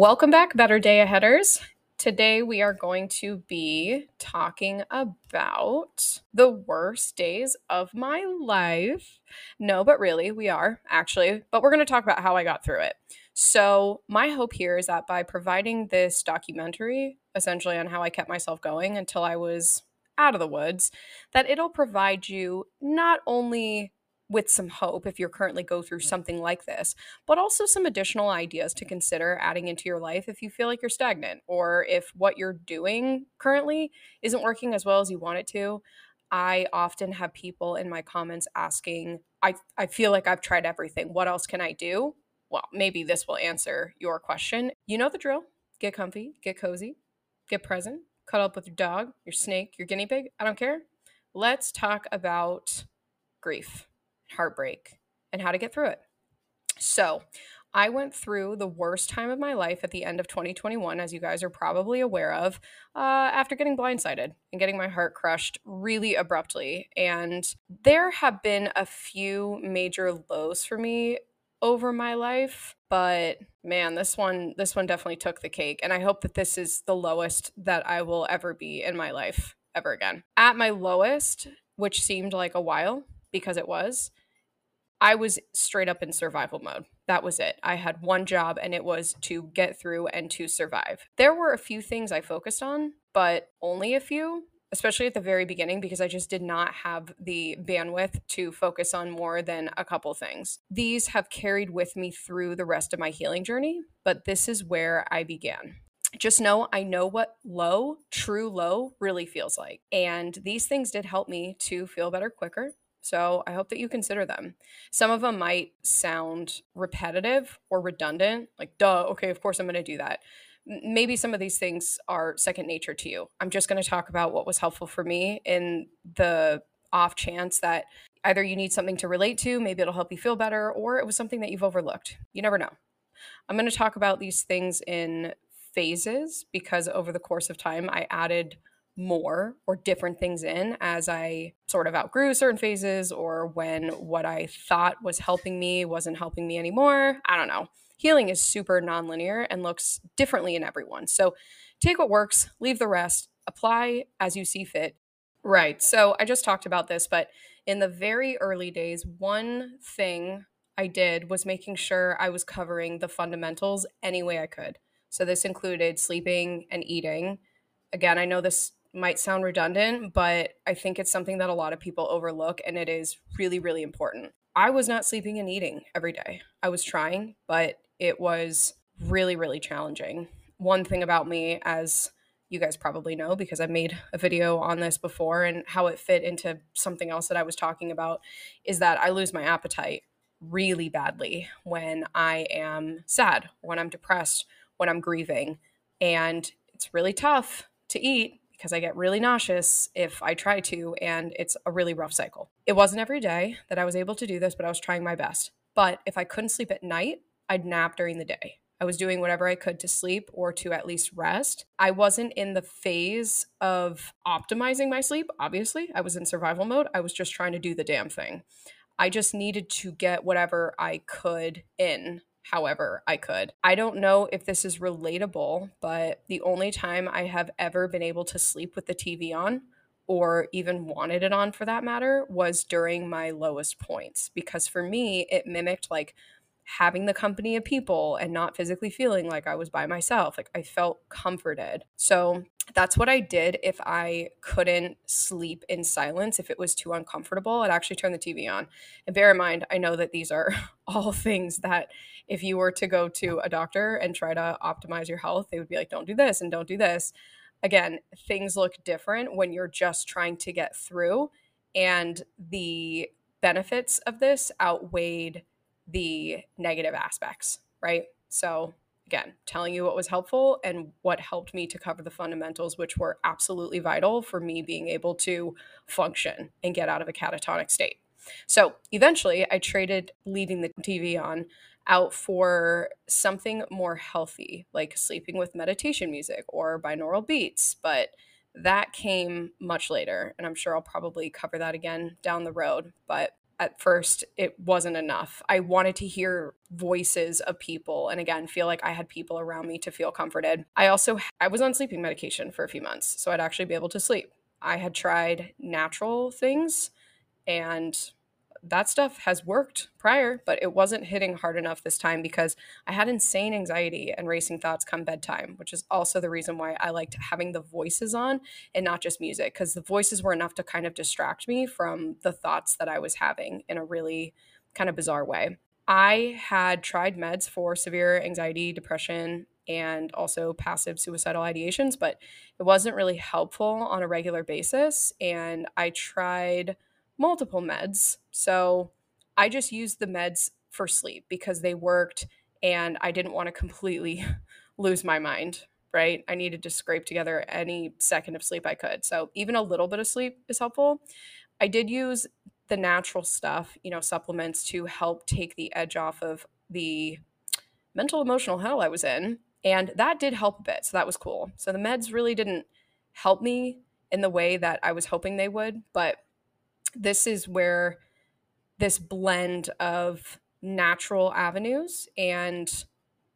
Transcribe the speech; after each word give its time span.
Welcome 0.00 0.30
back, 0.30 0.56
Better 0.56 0.78
Day 0.78 1.04
Aheaders. 1.06 1.60
Today 1.98 2.42
we 2.42 2.62
are 2.62 2.72
going 2.72 3.06
to 3.20 3.42
be 3.46 4.06
talking 4.18 4.82
about 4.90 6.22
the 6.32 6.48
worst 6.50 7.16
days 7.16 7.54
of 7.68 7.92
my 7.92 8.24
life. 8.40 9.20
No, 9.58 9.84
but 9.84 10.00
really, 10.00 10.32
we 10.32 10.48
are 10.48 10.80
actually, 10.88 11.42
but 11.50 11.62
we're 11.62 11.70
going 11.70 11.84
to 11.84 11.92
talk 11.92 12.02
about 12.02 12.20
how 12.22 12.34
I 12.34 12.44
got 12.44 12.64
through 12.64 12.80
it. 12.80 12.94
So, 13.34 14.00
my 14.08 14.30
hope 14.30 14.54
here 14.54 14.78
is 14.78 14.86
that 14.86 15.06
by 15.06 15.22
providing 15.22 15.88
this 15.88 16.22
documentary, 16.22 17.18
essentially 17.34 17.76
on 17.76 17.88
how 17.88 18.02
I 18.02 18.08
kept 18.08 18.30
myself 18.30 18.62
going 18.62 18.96
until 18.96 19.22
I 19.22 19.36
was 19.36 19.82
out 20.16 20.34
of 20.34 20.40
the 20.40 20.48
woods, 20.48 20.90
that 21.34 21.50
it'll 21.50 21.68
provide 21.68 22.26
you 22.26 22.68
not 22.80 23.20
only 23.26 23.92
with 24.30 24.48
some 24.48 24.68
hope 24.68 25.06
if 25.06 25.18
you're 25.18 25.28
currently 25.28 25.62
go 25.62 25.82
through 25.82 26.00
something 26.00 26.38
like 26.38 26.64
this, 26.64 26.94
but 27.26 27.36
also 27.36 27.66
some 27.66 27.84
additional 27.84 28.30
ideas 28.30 28.72
to 28.72 28.84
consider 28.84 29.36
adding 29.42 29.68
into 29.68 29.88
your 29.88 29.98
life 29.98 30.26
if 30.28 30.40
you 30.40 30.48
feel 30.48 30.68
like 30.68 30.80
you're 30.80 30.88
stagnant 30.88 31.40
or 31.48 31.84
if 31.88 32.12
what 32.16 32.38
you're 32.38 32.52
doing 32.52 33.26
currently 33.38 33.90
isn't 34.22 34.42
working 34.42 34.72
as 34.72 34.84
well 34.84 35.00
as 35.00 35.10
you 35.10 35.18
want 35.18 35.38
it 35.38 35.48
to. 35.48 35.82
I 36.30 36.66
often 36.72 37.12
have 37.12 37.34
people 37.34 37.74
in 37.74 37.90
my 37.90 38.02
comments 38.02 38.46
asking, 38.54 39.18
I, 39.42 39.56
I 39.76 39.86
feel 39.86 40.12
like 40.12 40.28
I've 40.28 40.40
tried 40.40 40.64
everything. 40.64 41.12
What 41.12 41.26
else 41.26 41.44
can 41.44 41.60
I 41.60 41.72
do? 41.72 42.14
Well, 42.50 42.64
maybe 42.72 43.02
this 43.02 43.26
will 43.26 43.36
answer 43.36 43.94
your 43.98 44.20
question. 44.20 44.70
You 44.86 44.96
know 44.96 45.08
the 45.08 45.18
drill. 45.18 45.42
Get 45.80 45.94
comfy, 45.94 46.34
get 46.42 46.60
cozy, 46.60 46.96
get 47.48 47.62
present, 47.62 48.02
cuddle 48.26 48.46
up 48.46 48.54
with 48.54 48.66
your 48.66 48.76
dog, 48.76 49.12
your 49.24 49.32
snake, 49.32 49.74
your 49.78 49.86
guinea 49.86 50.06
pig. 50.06 50.26
I 50.38 50.44
don't 50.44 50.58
care. 50.58 50.82
Let's 51.34 51.72
talk 51.72 52.06
about 52.12 52.84
grief 53.40 53.88
heartbreak, 54.36 54.98
and 55.32 55.42
how 55.42 55.52
to 55.52 55.58
get 55.58 55.72
through 55.72 55.88
it. 55.88 56.00
So, 56.78 57.22
I 57.72 57.88
went 57.88 58.14
through 58.14 58.56
the 58.56 58.66
worst 58.66 59.10
time 59.10 59.30
of 59.30 59.38
my 59.38 59.54
life 59.54 59.80
at 59.84 59.92
the 59.92 60.04
end 60.04 60.18
of 60.18 60.26
2021, 60.26 60.98
as 60.98 61.12
you 61.12 61.20
guys 61.20 61.42
are 61.42 61.50
probably 61.50 62.00
aware 62.00 62.32
of, 62.32 62.60
uh, 62.96 62.98
after 62.98 63.54
getting 63.54 63.76
blindsided 63.76 64.32
and 64.52 64.58
getting 64.58 64.76
my 64.76 64.88
heart 64.88 65.14
crushed 65.14 65.58
really 65.64 66.16
abruptly. 66.16 66.88
And 66.96 67.44
there 67.84 68.10
have 68.10 68.42
been 68.42 68.70
a 68.74 68.84
few 68.84 69.60
major 69.62 70.24
lows 70.28 70.64
for 70.64 70.78
me 70.78 71.18
over 71.62 71.92
my 71.92 72.14
life 72.14 72.74
but 72.88 73.38
man 73.62 73.94
this 73.94 74.16
one 74.16 74.54
this 74.56 74.74
one 74.74 74.86
definitely 74.86 75.16
took 75.16 75.40
the 75.40 75.48
cake 75.48 75.78
and 75.82 75.92
i 75.92 76.00
hope 76.00 76.22
that 76.22 76.34
this 76.34 76.56
is 76.56 76.82
the 76.86 76.96
lowest 76.96 77.52
that 77.56 77.86
i 77.86 78.00
will 78.00 78.26
ever 78.30 78.54
be 78.54 78.82
in 78.82 78.96
my 78.96 79.10
life 79.10 79.54
ever 79.74 79.92
again 79.92 80.22
at 80.36 80.56
my 80.56 80.70
lowest 80.70 81.48
which 81.76 82.02
seemed 82.02 82.32
like 82.32 82.54
a 82.54 82.60
while 82.60 83.02
because 83.30 83.56
it 83.56 83.68
was 83.68 84.10
I 85.00 85.14
was 85.14 85.38
straight 85.54 85.88
up 85.88 86.02
in 86.02 86.12
survival 86.12 86.60
mode. 86.60 86.84
That 87.08 87.22
was 87.22 87.38
it. 87.38 87.58
I 87.62 87.76
had 87.76 88.02
one 88.02 88.26
job 88.26 88.58
and 88.62 88.74
it 88.74 88.84
was 88.84 89.14
to 89.22 89.50
get 89.54 89.80
through 89.80 90.08
and 90.08 90.30
to 90.32 90.46
survive. 90.46 91.08
There 91.16 91.34
were 91.34 91.52
a 91.52 91.58
few 91.58 91.80
things 91.80 92.12
I 92.12 92.20
focused 92.20 92.62
on, 92.62 92.92
but 93.14 93.48
only 93.62 93.94
a 93.94 94.00
few, 94.00 94.44
especially 94.72 95.06
at 95.06 95.14
the 95.14 95.20
very 95.20 95.44
beginning, 95.44 95.80
because 95.80 96.00
I 96.00 96.08
just 96.08 96.28
did 96.28 96.42
not 96.42 96.74
have 96.74 97.12
the 97.18 97.56
bandwidth 97.62 98.20
to 98.28 98.52
focus 98.52 98.92
on 98.92 99.10
more 99.10 99.42
than 99.42 99.70
a 99.76 99.84
couple 99.84 100.12
things. 100.14 100.58
These 100.70 101.08
have 101.08 101.30
carried 101.30 101.70
with 101.70 101.96
me 101.96 102.10
through 102.10 102.56
the 102.56 102.66
rest 102.66 102.92
of 102.92 103.00
my 103.00 103.10
healing 103.10 103.42
journey, 103.42 103.80
but 104.04 104.26
this 104.26 104.48
is 104.48 104.64
where 104.64 105.06
I 105.10 105.24
began 105.24 105.76
just 106.18 106.40
know 106.40 106.66
I 106.72 106.82
know 106.82 107.06
what 107.06 107.36
low, 107.44 107.98
true 108.10 108.48
low, 108.48 108.94
really 109.00 109.26
feels 109.26 109.56
like. 109.56 109.80
And 109.92 110.36
these 110.42 110.66
things 110.66 110.90
did 110.90 111.04
help 111.04 111.28
me 111.28 111.56
to 111.60 111.86
feel 111.86 112.10
better 112.10 112.30
quicker, 112.30 112.72
so 113.00 113.42
I 113.46 113.52
hope 113.52 113.68
that 113.70 113.78
you 113.78 113.88
consider 113.88 114.24
them. 114.24 114.54
Some 114.90 115.10
of 115.10 115.20
them 115.20 115.38
might 115.38 115.72
sound 115.82 116.62
repetitive 116.74 117.58
or 117.70 117.80
redundant, 117.80 118.48
like, 118.58 118.76
duh, 118.78 119.06
okay, 119.10 119.30
of 119.30 119.40
course 119.40 119.58
I'm 119.58 119.66
going 119.66 119.74
to 119.74 119.82
do 119.82 119.98
that. 119.98 120.20
Maybe 120.66 121.16
some 121.16 121.32
of 121.32 121.40
these 121.40 121.58
things 121.58 121.98
are 122.06 122.36
second 122.36 122.66
nature 122.66 122.94
to 122.94 123.08
you. 123.08 123.28
I'm 123.40 123.50
just 123.50 123.68
going 123.68 123.82
to 123.82 123.88
talk 123.88 124.08
about 124.08 124.32
what 124.32 124.46
was 124.46 124.58
helpful 124.58 124.86
for 124.86 125.02
me 125.02 125.40
in 125.44 125.88
the 126.16 126.62
off 126.92 127.14
chance 127.14 127.60
that 127.60 127.84
either 128.24 128.42
you 128.42 128.56
need 128.56 128.72
something 128.72 128.96
to 128.98 129.08
relate 129.08 129.38
to, 129.38 129.60
maybe 129.60 129.80
it'll 129.80 129.94
help 129.94 130.12
you 130.12 130.18
feel 130.18 130.36
better, 130.36 130.70
or 130.70 130.98
it 130.98 131.06
was 131.06 131.16
something 131.16 131.40
that 131.40 131.50
you've 131.50 131.62
overlooked. 131.62 132.18
You 132.32 132.42
never 132.42 132.58
know. 132.58 132.70
I'm 133.48 133.56
going 133.56 133.70
to 133.70 133.76
talk 133.76 133.96
about 133.96 134.20
these 134.20 134.42
things 134.42 134.82
in 134.86 135.32
phases 135.74 136.44
because 136.52 136.88
over 136.88 137.12
the 137.12 137.18
course 137.18 137.50
of 137.50 137.56
time, 137.56 137.88
I 137.90 138.06
added 138.10 138.56
more 139.00 139.56
or 139.66 139.76
different 139.76 140.18
things 140.18 140.44
in 140.44 140.76
as 140.80 141.08
I 141.08 141.54
sort 141.66 141.86
of 141.86 141.94
outgrew 141.94 142.34
certain 142.34 142.58
phases 142.58 143.10
or 143.10 143.46
when 143.48 143.88
what 143.88 144.26
I 144.26 144.46
thought 144.68 145.02
was 145.02 145.18
helping 145.18 145.58
me 145.58 145.84
wasn't 145.84 146.18
helping 146.18 146.46
me 146.46 146.58
anymore. 146.58 147.18
I 147.26 147.36
don't 147.36 147.48
know. 147.48 147.68
Healing 147.96 148.28
is 148.28 148.42
super 148.42 148.80
nonlinear 148.80 149.46
and 149.50 149.62
looks 149.62 150.00
differently 150.16 150.54
in 150.54 150.64
everyone. 150.64 151.06
So 151.06 151.34
take 151.80 151.98
what 151.98 152.10
works, 152.10 152.50
leave 152.60 152.78
the 152.78 152.88
rest, 152.88 153.28
apply 153.46 154.04
as 154.18 154.36
you 154.36 154.44
see 154.44 154.64
fit. 154.64 154.96
Right. 155.42 155.82
So 155.82 156.14
I 156.20 156.24
just 156.24 156.44
talked 156.44 156.66
about 156.66 156.88
this, 156.88 157.06
but 157.06 157.28
in 157.66 157.78
the 157.78 157.88
very 157.88 158.36
early 158.38 158.70
days, 158.70 159.06
one 159.06 159.78
thing 159.82 160.44
I 160.76 160.86
did 160.86 161.30
was 161.30 161.46
making 161.46 161.76
sure 161.76 162.16
I 162.20 162.28
was 162.28 162.44
covering 162.44 162.98
the 162.98 163.08
fundamentals 163.08 163.86
any 164.02 164.22
way 164.22 164.38
I 164.38 164.46
could. 164.46 164.78
So 165.08 165.24
this 165.24 165.44
included 165.44 165.98
sleeping 165.98 166.66
and 166.70 166.84
eating. 166.86 167.38
Again, 167.92 168.18
I 168.18 168.24
know 168.24 168.40
this 168.40 168.72
might 168.92 169.18
sound 169.18 169.44
redundant, 169.44 170.12
but 170.12 170.54
I 170.66 170.74
think 170.74 170.98
it's 170.98 171.12
something 171.12 171.38
that 171.38 171.50
a 171.50 171.54
lot 171.54 171.72
of 171.72 171.80
people 171.80 172.08
overlook 172.10 172.60
and 172.66 172.76
it 172.76 172.88
is 172.88 173.18
really, 173.38 173.58
really 173.58 173.82
important. 173.82 174.32
I 174.56 174.70
was 174.70 174.88
not 174.88 175.04
sleeping 175.04 175.38
and 175.38 175.48
eating 175.48 175.82
every 175.94 176.12
day. 176.12 176.42
I 176.62 176.70
was 176.70 176.82
trying, 176.82 177.36
but 177.46 177.78
it 177.98 178.20
was 178.20 178.74
really, 179.00 179.36
really 179.36 179.60
challenging. 179.60 180.28
One 180.58 180.84
thing 180.84 181.02
about 181.02 181.28
me, 181.28 181.60
as 181.62 182.10
you 182.48 182.58
guys 182.58 182.76
probably 182.76 183.14
know 183.14 183.36
because 183.36 183.60
I 183.60 183.66
made 183.66 183.96
a 184.12 184.18
video 184.18 184.58
on 184.58 184.80
this 184.80 184.98
before 184.98 185.44
and 185.44 185.62
how 185.68 185.86
it 185.86 186.00
fit 186.00 186.24
into 186.24 186.58
something 186.74 187.10
else 187.10 187.28
that 187.28 187.36
I 187.36 187.44
was 187.44 187.54
talking 187.54 187.92
about, 187.92 188.20
is 188.64 188.80
that 188.80 189.00
I 189.00 189.10
lose 189.10 189.32
my 189.32 189.42
appetite 189.42 190.02
really 190.40 190.88
badly 190.88 191.48
when 191.62 192.04
I 192.14 192.46
am 192.50 193.04
sad, 193.06 193.48
when 193.60 193.78
I'm 193.78 193.88
depressed, 193.88 194.46
when 194.78 194.88
I'm 194.88 195.00
grieving. 195.00 195.58
And 196.00 196.50
it's 196.74 196.92
really 196.92 197.12
tough 197.12 197.68
to 197.90 198.04
eat 198.04 198.40
because 198.60 198.74
I 198.74 198.80
get 198.80 198.94
really 198.94 199.20
nauseous 199.20 199.88
if 199.94 200.22
I 200.22 200.34
try 200.34 200.60
to, 200.60 200.94
and 201.00 201.32
it's 201.38 201.56
a 201.64 201.72
really 201.72 201.94
rough 201.94 202.12
cycle. 202.12 202.50
It 202.66 202.74
wasn't 202.74 203.00
every 203.00 203.18
day 203.18 203.56
that 203.70 203.78
I 203.78 203.86
was 203.86 203.96
able 203.96 204.14
to 204.16 204.26
do 204.26 204.38
this, 204.38 204.54
but 204.54 204.66
I 204.66 204.68
was 204.68 204.78
trying 204.78 205.02
my 205.02 205.14
best. 205.14 205.50
But 205.74 206.00
if 206.04 206.18
I 206.18 206.24
couldn't 206.24 206.50
sleep 206.50 206.70
at 206.70 206.82
night, 206.82 207.22
I'd 207.48 207.64
nap 207.64 207.96
during 207.96 208.18
the 208.18 208.24
day. 208.26 208.58
I 208.78 208.84
was 208.84 208.98
doing 208.98 209.20
whatever 209.20 209.48
I 209.48 209.54
could 209.54 209.80
to 209.80 209.88
sleep 209.88 210.28
or 210.34 210.52
to 210.52 210.74
at 210.74 210.86
least 210.86 211.12
rest. 211.14 211.64
I 211.78 211.90
wasn't 211.90 212.34
in 212.34 212.52
the 212.52 212.60
phase 212.60 213.46
of 213.62 214.12
optimizing 214.26 214.90
my 214.90 215.00
sleep, 215.00 215.30
obviously. 215.38 215.88
I 215.94 216.02
was 216.02 216.14
in 216.14 216.26
survival 216.26 216.66
mode. 216.66 216.88
I 216.92 217.00
was 217.00 217.14
just 217.14 217.32
trying 217.32 217.52
to 217.52 217.58
do 217.58 217.74
the 217.74 217.82
damn 217.82 218.10
thing. 218.10 218.42
I 218.98 219.08
just 219.08 219.32
needed 219.32 219.70
to 219.70 219.92
get 219.92 220.22
whatever 220.22 220.74
I 220.78 220.98
could 221.06 221.62
in 221.78 222.20
however 222.42 223.02
I 223.06 223.16
could. 223.16 223.52
I 223.62 223.74
don't 223.74 223.96
know 223.96 224.28
if 224.32 224.44
this 224.44 224.64
is 224.64 224.78
relatable, 224.78 225.70
but 225.80 226.22
the 226.28 226.40
only 226.42 226.70
time 226.70 227.08
I 227.10 227.24
have 227.24 227.50
ever 227.58 227.88
been 227.88 228.02
able 228.02 228.24
to 228.26 228.38
sleep 228.38 228.74
with 228.76 228.86
the 228.86 228.94
TV 228.94 229.34
on 229.34 229.62
or 230.06 230.48
even 230.52 230.86
wanted 230.86 231.22
it 231.22 231.32
on 231.32 231.52
for 231.52 231.64
that 231.64 231.84
matter 231.84 232.26
was 232.28 232.64
during 232.64 233.08
my 233.08 233.30
lowest 233.30 233.78
points 233.78 234.28
because 234.34 234.66
for 234.66 234.82
me 234.82 235.24
it 235.30 235.46
mimicked 235.46 235.88
like 235.88 236.16
having 236.78 237.06
the 237.06 237.14
company 237.14 237.56
of 237.56 237.64
people 237.64 238.14
and 238.16 238.32
not 238.32 238.56
physically 238.56 238.90
feeling 238.90 239.28
like 239.28 239.46
I 239.46 239.56
was 239.56 239.68
by 239.68 239.86
myself. 239.86 240.36
Like 240.36 240.50
I 240.54 240.62
felt 240.62 241.00
comforted. 241.08 241.82
So 241.96 242.44
that's 242.74 242.96
what 242.96 243.08
I 243.08 243.18
did 243.18 243.58
if 243.64 243.80
I 243.80 244.28
couldn't 244.40 244.96
sleep 245.04 245.64
in 245.68 245.82
silence, 245.82 246.38
if 246.38 246.48
it 246.48 246.60
was 246.60 246.76
too 246.76 246.92
uncomfortable. 246.92 247.62
I'd 247.62 247.72
actually 247.72 247.96
turn 247.96 248.12
the 248.12 248.18
TV 248.18 248.48
on. 248.48 248.68
And 249.06 249.14
bear 249.14 249.32
in 249.32 249.36
mind, 249.36 249.66
I 249.68 249.78
know 249.78 249.96
that 249.96 250.12
these 250.12 250.30
are 250.30 250.54
all 250.86 251.10
things 251.10 251.58
that 251.58 251.88
if 252.28 252.44
you 252.44 252.56
were 252.56 252.70
to 252.72 252.86
go 252.86 253.08
to 253.08 253.40
a 253.42 253.48
doctor 253.48 253.96
and 253.96 254.14
try 254.14 254.32
to 254.32 254.56
optimize 254.62 255.08
your 255.08 255.18
health, 255.18 255.48
they 255.50 255.58
would 255.58 255.68
be 255.68 255.76
like, 255.76 255.90
don't 255.90 256.06
do 256.06 256.14
this 256.14 256.40
and 256.40 256.52
don't 256.52 256.68
do 256.68 256.76
this. 256.76 257.12
Again, 257.64 257.98
things 258.28 258.56
look 258.56 258.74
different 258.84 259.34
when 259.34 259.52
you're 259.52 259.66
just 259.66 260.06
trying 260.06 260.36
to 260.38 260.52
get 260.52 260.76
through. 260.76 261.30
And 261.74 262.22
the 262.38 263.10
benefits 263.40 263.98
of 264.00 264.20
this 264.20 264.52
outweighed 264.60 265.42
the 265.90 266.38
negative 266.58 266.94
aspects, 266.94 267.58
right? 267.82 268.04
So, 268.28 268.74
again, 269.06 269.34
telling 269.46 269.74
you 269.74 269.84
what 269.84 269.96
was 269.96 270.06
helpful 270.06 270.60
and 270.62 270.92
what 271.02 271.20
helped 271.20 271.52
me 271.52 271.66
to 271.66 271.78
cover 271.78 272.02
the 272.02 272.10
fundamentals, 272.10 272.78
which 272.78 272.96
were 272.96 273.18
absolutely 273.24 273.80
vital 273.80 274.22
for 274.22 274.40
me 274.40 274.62
being 274.62 274.88
able 274.88 275.14
to 275.16 275.54
function 275.86 276.50
and 276.62 276.74
get 276.74 276.88
out 276.88 277.02
of 277.02 277.08
a 277.08 277.12
catatonic 277.12 277.70
state. 277.70 277.96
So, 278.46 278.74
eventually, 278.92 279.46
I 279.50 279.58
traded 279.58 280.12
leaving 280.24 280.60
the 280.60 280.70
TV 280.82 281.20
on 281.20 281.46
out 281.86 282.12
for 282.14 282.90
something 283.08 283.64
more 283.70 283.96
healthy, 283.96 284.66
like 284.72 284.96
sleeping 284.96 285.36
with 285.36 285.54
meditation 285.54 286.10
music 286.10 286.44
or 286.48 286.80
binaural 286.80 287.26
beats. 287.26 287.74
But 287.82 288.10
that 288.54 288.92
came 288.92 289.50
much 289.60 289.90
later, 289.90 290.34
and 290.38 290.46
I'm 290.46 290.54
sure 290.54 290.74
I'll 290.74 290.82
probably 290.82 291.30
cover 291.30 291.58
that 291.58 291.74
again 291.74 292.16
down 292.22 292.44
the 292.44 292.52
road. 292.52 292.92
But 293.06 293.30
at 293.60 293.78
first 293.78 294.24
it 294.36 294.58
wasn't 294.58 294.96
enough. 294.96 295.42
I 295.48 295.60
wanted 295.60 295.94
to 295.96 296.06
hear 296.06 296.54
voices 296.72 297.40
of 297.40 297.60
people 297.60 298.08
and 298.08 298.18
again 298.18 298.46
feel 298.46 298.66
like 298.66 298.82
I 298.82 298.92
had 298.92 299.08
people 299.08 299.38
around 299.38 299.68
me 299.68 299.78
to 299.78 299.92
feel 299.92 300.10
comforted. 300.10 300.64
I 300.76 300.88
also 300.88 301.18
I 301.40 301.48
was 301.48 301.60
on 301.60 301.74
sleeping 301.74 302.02
medication 302.02 302.50
for 302.50 302.64
a 302.64 302.68
few 302.68 302.80
months, 302.80 303.20
so 303.22 303.30
I'd 303.30 303.40
actually 303.40 303.66
be 303.66 303.74
able 303.74 303.90
to 303.90 304.00
sleep. 304.00 304.32
I 304.62 304.78
had 304.78 304.94
tried 304.94 305.52
natural 305.58 306.30
things 306.30 306.90
and 307.46 307.96
that 308.62 308.88
stuff 308.88 309.18
has 309.18 309.44
worked 309.44 309.88
prior, 309.98 310.42
but 310.44 310.58
it 310.62 310.74
wasn't 310.74 311.04
hitting 311.04 311.34
hard 311.34 311.56
enough 311.56 311.82
this 311.82 311.96
time 311.96 312.20
because 312.20 312.56
I 312.86 312.92
had 312.92 313.08
insane 313.08 313.54
anxiety 313.54 314.12
and 314.16 314.28
racing 314.28 314.60
thoughts 314.60 314.84
come 314.84 315.04
bedtime, 315.04 315.54
which 315.56 315.72
is 315.72 315.84
also 315.90 316.20
the 316.20 316.30
reason 316.30 316.58
why 316.58 316.76
I 316.78 316.90
liked 316.90 317.16
having 317.30 317.52
the 317.52 317.62
voices 317.62 318.14
on 318.14 318.40
and 318.74 318.84
not 318.84 319.00
just 319.00 319.20
music, 319.20 319.54
because 319.54 319.74
the 319.74 319.80
voices 319.80 320.22
were 320.22 320.32
enough 320.32 320.54
to 320.54 320.62
kind 320.62 320.86
of 320.86 320.94
distract 320.94 321.48
me 321.48 321.66
from 321.66 322.16
the 322.22 322.32
thoughts 322.32 322.76
that 322.76 322.88
I 322.88 322.98
was 322.98 323.14
having 323.14 323.62
in 323.68 323.78
a 323.78 323.84
really 323.84 324.34
kind 324.74 324.90
of 324.90 324.96
bizarre 324.96 325.24
way. 325.24 325.56
I 325.88 326.38
had 326.38 326.82
tried 326.82 327.16
meds 327.16 327.48
for 327.48 327.74
severe 327.74 328.20
anxiety, 328.20 328.72
depression, 328.72 329.46
and 329.66 330.10
also 330.14 330.52
passive 330.52 330.98
suicidal 330.98 331.42
ideations, 331.42 331.98
but 331.98 332.18
it 332.58 332.62
wasn't 332.62 332.96
really 332.96 333.16
helpful 333.16 333.66
on 333.66 334.02
a 334.02 334.08
regular 334.08 334.44
basis. 334.44 335.12
And 335.20 335.66
I 335.76 335.90
tried 335.90 336.76
multiple 337.20 337.60
meds. 337.60 338.16
So 338.30 338.92
I 339.36 339.50
just 339.50 339.70
used 339.70 340.00
the 340.00 340.06
meds 340.06 340.50
for 340.70 340.88
sleep 340.88 341.26
because 341.28 341.60
they 341.60 341.74
worked 341.74 342.26
and 342.62 342.96
I 343.02 343.12
didn't 343.12 343.32
want 343.32 343.46
to 343.46 343.52
completely 343.52 344.24
lose 344.78 345.04
my 345.04 345.18
mind, 345.18 345.64
right? 345.92 346.24
I 346.28 346.34
needed 346.34 346.62
to 346.62 346.70
scrape 346.70 347.04
together 347.04 347.44
any 347.46 347.92
second 347.98 348.36
of 348.36 348.42
sleep 348.42 348.66
I 348.66 348.74
could. 348.74 349.04
So 349.04 349.30
even 349.34 349.54
a 349.54 349.62
little 349.62 349.86
bit 349.86 349.98
of 349.98 350.06
sleep 350.06 350.38
is 350.48 350.58
helpful. 350.58 351.02
I 351.60 351.68
did 351.68 351.90
use 351.90 352.26
the 352.68 352.78
natural 352.78 353.22
stuff, 353.22 353.76
you 353.82 353.90
know, 353.90 354.00
supplements 354.00 354.64
to 354.68 354.86
help 354.86 355.26
take 355.26 355.56
the 355.56 355.74
edge 355.76 355.96
off 355.96 356.22
of 356.22 356.46
the 356.70 357.18
mental 357.94 358.22
emotional 358.22 358.58
hell 358.58 358.80
I 358.80 358.88
was 358.88 359.04
in. 359.04 359.40
And 359.62 359.92
that 359.96 360.18
did 360.18 360.32
help 360.32 360.60
a 360.60 360.62
bit. 360.62 360.86
So 360.86 360.96
that 360.96 361.06
was 361.06 361.18
cool. 361.18 361.50
So 361.56 361.70
the 361.70 361.78
meds 361.78 362.14
really 362.14 362.34
didn't 362.34 362.64
help 363.12 363.42
me 363.42 363.80
in 364.10 364.22
the 364.22 364.30
way 364.30 364.56
that 364.56 364.80
I 364.82 364.92
was 364.92 365.06
hoping 365.06 365.36
they 365.36 365.48
would, 365.48 365.82
but 365.92 366.16
this 366.94 367.26
is 367.26 367.48
where 367.48 367.98
this 368.78 368.98
blend 368.98 369.70
of 369.78 370.38
natural 370.62 371.32
avenues 371.34 372.08
and 372.16 372.84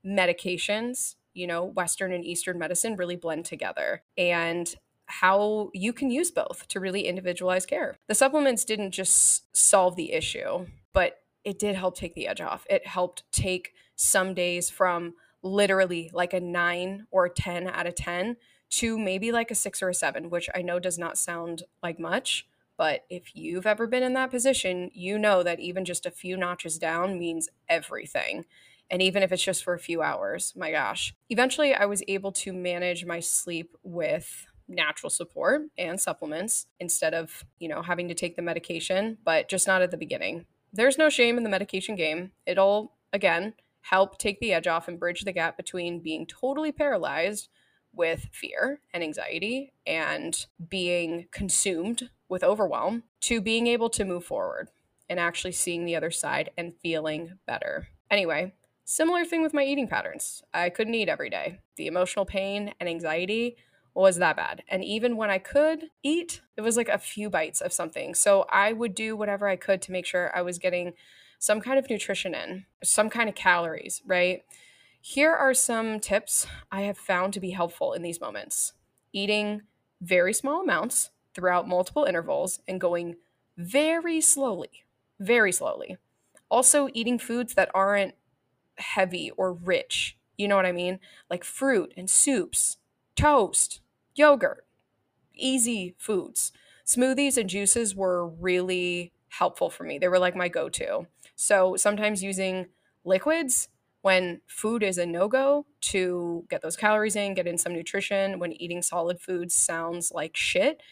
medications, 0.04 1.14
you 1.32 1.46
know, 1.46 1.64
Western 1.64 2.12
and 2.12 2.24
Eastern 2.24 2.58
medicine 2.58 2.96
really 2.96 3.16
blend 3.16 3.44
together. 3.44 4.02
And 4.16 4.74
how 5.06 5.70
you 5.74 5.92
can 5.92 6.10
use 6.10 6.30
both 6.30 6.66
to 6.68 6.80
really 6.80 7.06
individualize 7.06 7.66
care. 7.66 7.96
The 8.08 8.14
supplements 8.14 8.64
didn't 8.64 8.92
just 8.92 9.54
solve 9.56 9.96
the 9.96 10.12
issue, 10.12 10.66
but 10.92 11.18
it 11.44 11.58
did 11.58 11.76
help 11.76 11.96
take 11.96 12.14
the 12.14 12.26
edge 12.26 12.40
off. 12.40 12.66
It 12.70 12.86
helped 12.86 13.22
take 13.30 13.74
some 13.96 14.34
days 14.34 14.70
from 14.70 15.14
literally 15.42 16.10
like 16.12 16.32
a 16.32 16.40
nine 16.40 17.06
or 17.10 17.26
a 17.26 17.30
10 17.30 17.68
out 17.68 17.86
of 17.86 17.94
10 17.94 18.36
to 18.70 18.98
maybe 18.98 19.30
like 19.30 19.50
a 19.50 19.54
six 19.54 19.82
or 19.82 19.90
a 19.90 19.94
seven, 19.94 20.30
which 20.30 20.48
I 20.54 20.62
know 20.62 20.78
does 20.78 20.98
not 20.98 21.18
sound 21.18 21.64
like 21.82 22.00
much, 22.00 22.46
but 22.76 23.04
if 23.08 23.34
you've 23.34 23.66
ever 23.66 23.86
been 23.86 24.02
in 24.02 24.14
that 24.14 24.30
position, 24.30 24.90
you 24.94 25.18
know 25.18 25.42
that 25.42 25.60
even 25.60 25.84
just 25.84 26.06
a 26.06 26.10
few 26.10 26.36
notches 26.36 26.78
down 26.78 27.18
means 27.18 27.48
everything. 27.68 28.44
And 28.90 29.00
even 29.00 29.22
if 29.22 29.32
it's 29.32 29.42
just 29.42 29.64
for 29.64 29.74
a 29.74 29.78
few 29.78 30.02
hours, 30.02 30.52
my 30.56 30.70
gosh. 30.70 31.14
Eventually, 31.30 31.74
I 31.74 31.86
was 31.86 32.02
able 32.06 32.32
to 32.32 32.52
manage 32.52 33.04
my 33.04 33.20
sleep 33.20 33.76
with 33.82 34.46
natural 34.68 35.10
support 35.10 35.62
and 35.78 36.00
supplements 36.00 36.66
instead 36.80 37.14
of, 37.14 37.44
you 37.58 37.68
know, 37.68 37.82
having 37.82 38.08
to 38.08 38.14
take 38.14 38.36
the 38.36 38.42
medication, 38.42 39.18
but 39.24 39.48
just 39.48 39.66
not 39.66 39.82
at 39.82 39.90
the 39.90 39.96
beginning. 39.96 40.46
There's 40.72 40.98
no 40.98 41.08
shame 41.08 41.36
in 41.36 41.44
the 41.44 41.50
medication 41.50 41.94
game. 41.94 42.32
It'll, 42.46 42.92
again, 43.12 43.54
help 43.82 44.18
take 44.18 44.40
the 44.40 44.52
edge 44.52 44.66
off 44.66 44.88
and 44.88 44.98
bridge 44.98 45.22
the 45.22 45.32
gap 45.32 45.56
between 45.56 46.00
being 46.00 46.26
totally 46.26 46.72
paralyzed 46.72 47.48
with 47.92 48.28
fear 48.32 48.80
and 48.92 49.02
anxiety 49.04 49.72
and 49.86 50.46
being 50.68 51.26
consumed 51.30 52.10
with 52.34 52.42
overwhelm 52.42 53.04
to 53.20 53.40
being 53.40 53.68
able 53.68 53.88
to 53.88 54.04
move 54.04 54.24
forward 54.24 54.68
and 55.08 55.20
actually 55.20 55.52
seeing 55.52 55.84
the 55.84 55.94
other 55.94 56.10
side 56.10 56.50
and 56.58 56.74
feeling 56.82 57.38
better. 57.46 57.86
Anyway, 58.10 58.52
similar 58.84 59.24
thing 59.24 59.40
with 59.40 59.54
my 59.54 59.62
eating 59.62 59.86
patterns. 59.86 60.42
I 60.52 60.68
couldn't 60.68 60.96
eat 60.96 61.08
every 61.08 61.30
day. 61.30 61.60
The 61.76 61.86
emotional 61.86 62.24
pain 62.24 62.74
and 62.80 62.88
anxiety 62.88 63.56
was 63.94 64.16
that 64.16 64.34
bad. 64.34 64.64
And 64.66 64.84
even 64.84 65.16
when 65.16 65.30
I 65.30 65.38
could 65.38 65.84
eat, 66.02 66.40
it 66.56 66.62
was 66.62 66.76
like 66.76 66.88
a 66.88 66.98
few 66.98 67.30
bites 67.30 67.60
of 67.60 67.72
something. 67.72 68.16
So 68.16 68.46
I 68.50 68.72
would 68.72 68.96
do 68.96 69.14
whatever 69.14 69.46
I 69.46 69.54
could 69.54 69.80
to 69.82 69.92
make 69.92 70.04
sure 70.04 70.36
I 70.36 70.42
was 70.42 70.58
getting 70.58 70.94
some 71.38 71.60
kind 71.60 71.78
of 71.78 71.88
nutrition 71.88 72.34
in, 72.34 72.66
some 72.82 73.10
kind 73.10 73.28
of 73.28 73.36
calories, 73.36 74.02
right? 74.04 74.42
Here 75.00 75.32
are 75.32 75.54
some 75.54 76.00
tips 76.00 76.48
I 76.72 76.80
have 76.80 76.98
found 76.98 77.32
to 77.34 77.40
be 77.40 77.50
helpful 77.50 77.92
in 77.92 78.02
these 78.02 78.20
moments 78.20 78.72
eating 79.12 79.62
very 80.00 80.32
small 80.32 80.62
amounts 80.62 81.10
throughout 81.34 81.68
multiple 81.68 82.04
intervals 82.04 82.60
and 82.66 82.80
going 82.80 83.16
very 83.56 84.20
slowly, 84.20 84.84
very 85.18 85.52
slowly. 85.52 85.96
Also, 86.50 86.88
eating 86.92 87.18
foods 87.18 87.54
that 87.54 87.70
aren't 87.74 88.14
heavy 88.76 89.30
or 89.36 89.52
rich. 89.52 90.16
You 90.36 90.48
know 90.48 90.56
what 90.56 90.66
I 90.66 90.72
mean? 90.72 90.98
Like 91.30 91.44
fruit 91.44 91.92
and 91.96 92.08
soups, 92.08 92.78
toast, 93.16 93.80
yogurt, 94.14 94.66
easy 95.34 95.94
foods. 95.98 96.52
Smoothies 96.86 97.36
and 97.36 97.48
juices 97.48 97.94
were 97.94 98.26
really 98.26 99.12
helpful 99.28 99.70
for 99.70 99.84
me. 99.84 99.98
They 99.98 100.08
were 100.08 100.18
like 100.18 100.36
my 100.36 100.48
go 100.48 100.68
to. 100.70 101.06
So 101.34 101.76
sometimes 101.76 102.22
using 102.22 102.66
liquids 103.04 103.68
when 104.02 104.40
food 104.46 104.82
is 104.82 104.98
a 104.98 105.06
no 105.06 105.28
go 105.28 105.64
to 105.80 106.44
get 106.50 106.60
those 106.60 106.76
calories 106.76 107.16
in, 107.16 107.32
get 107.34 107.46
in 107.46 107.56
some 107.56 107.72
nutrition, 107.72 108.38
when 108.38 108.52
eating 108.60 108.82
solid 108.82 109.18
foods 109.18 109.54
sounds 109.54 110.12
like 110.12 110.36
shit, 110.36 110.82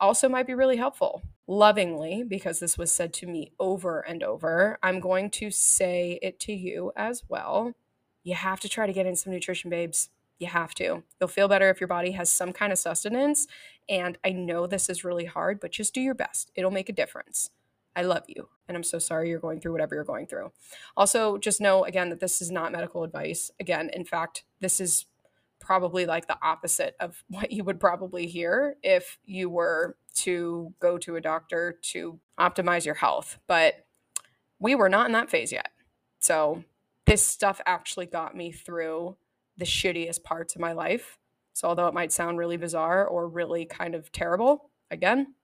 also 0.00 0.28
might 0.28 0.46
be 0.46 0.54
really 0.54 0.76
helpful. 0.76 1.22
Lovingly, 1.46 2.24
because 2.26 2.60
this 2.60 2.78
was 2.78 2.90
said 2.92 3.12
to 3.14 3.26
me 3.26 3.52
over 3.58 4.00
and 4.00 4.22
over, 4.22 4.78
I'm 4.82 5.00
going 5.00 5.30
to 5.32 5.50
say 5.50 6.18
it 6.22 6.40
to 6.40 6.52
you 6.52 6.92
as 6.96 7.24
well. 7.28 7.74
You 8.22 8.34
have 8.34 8.60
to 8.60 8.68
try 8.68 8.86
to 8.86 8.92
get 8.92 9.06
in 9.06 9.16
some 9.16 9.32
nutrition, 9.32 9.70
babes. 9.70 10.08
You 10.38 10.46
have 10.48 10.74
to. 10.74 11.02
You'll 11.20 11.28
feel 11.28 11.48
better 11.48 11.70
if 11.70 11.80
your 11.80 11.88
body 11.88 12.12
has 12.12 12.32
some 12.32 12.52
kind 12.52 12.72
of 12.72 12.78
sustenance. 12.78 13.46
And 13.88 14.18
I 14.24 14.30
know 14.30 14.66
this 14.66 14.88
is 14.88 15.04
really 15.04 15.26
hard, 15.26 15.60
but 15.60 15.72
just 15.72 15.94
do 15.94 16.00
your 16.00 16.14
best. 16.14 16.50
It'll 16.54 16.70
make 16.70 16.88
a 16.88 16.94
difference. 16.94 17.50
I 17.94 18.02
love 18.02 18.24
you. 18.26 18.48
And 18.66 18.76
I'm 18.76 18.82
so 18.82 18.98
sorry 18.98 19.28
you're 19.28 19.38
going 19.38 19.60
through 19.60 19.72
whatever 19.72 19.94
you're 19.94 20.04
going 20.04 20.26
through. 20.26 20.50
Also, 20.96 21.38
just 21.38 21.60
know 21.60 21.84
again 21.84 22.08
that 22.08 22.20
this 22.20 22.42
is 22.42 22.50
not 22.50 22.72
medical 22.72 23.04
advice. 23.04 23.50
Again, 23.60 23.90
in 23.92 24.04
fact, 24.04 24.44
this 24.60 24.80
is 24.80 25.06
probably 25.64 26.06
like 26.06 26.26
the 26.26 26.38
opposite 26.42 26.94
of 27.00 27.22
what 27.28 27.50
you 27.52 27.64
would 27.64 27.80
probably 27.80 28.26
hear 28.26 28.76
if 28.82 29.18
you 29.24 29.48
were 29.48 29.96
to 30.14 30.72
go 30.78 30.98
to 30.98 31.16
a 31.16 31.20
doctor 31.20 31.78
to 31.82 32.20
optimize 32.38 32.84
your 32.84 32.94
health. 32.94 33.38
But 33.46 33.74
we 34.58 34.74
were 34.74 34.88
not 34.88 35.06
in 35.06 35.12
that 35.12 35.30
phase 35.30 35.52
yet. 35.52 35.70
So, 36.20 36.64
this 37.06 37.26
stuff 37.26 37.60
actually 37.66 38.06
got 38.06 38.34
me 38.34 38.50
through 38.50 39.16
the 39.58 39.66
shittiest 39.66 40.22
parts 40.22 40.54
of 40.54 40.60
my 40.60 40.72
life. 40.72 41.18
So, 41.52 41.68
although 41.68 41.86
it 41.86 41.94
might 41.94 42.12
sound 42.12 42.38
really 42.38 42.56
bizarre 42.56 43.06
or 43.06 43.28
really 43.28 43.66
kind 43.66 43.94
of 43.94 44.10
terrible, 44.10 44.70
again, 44.90 45.34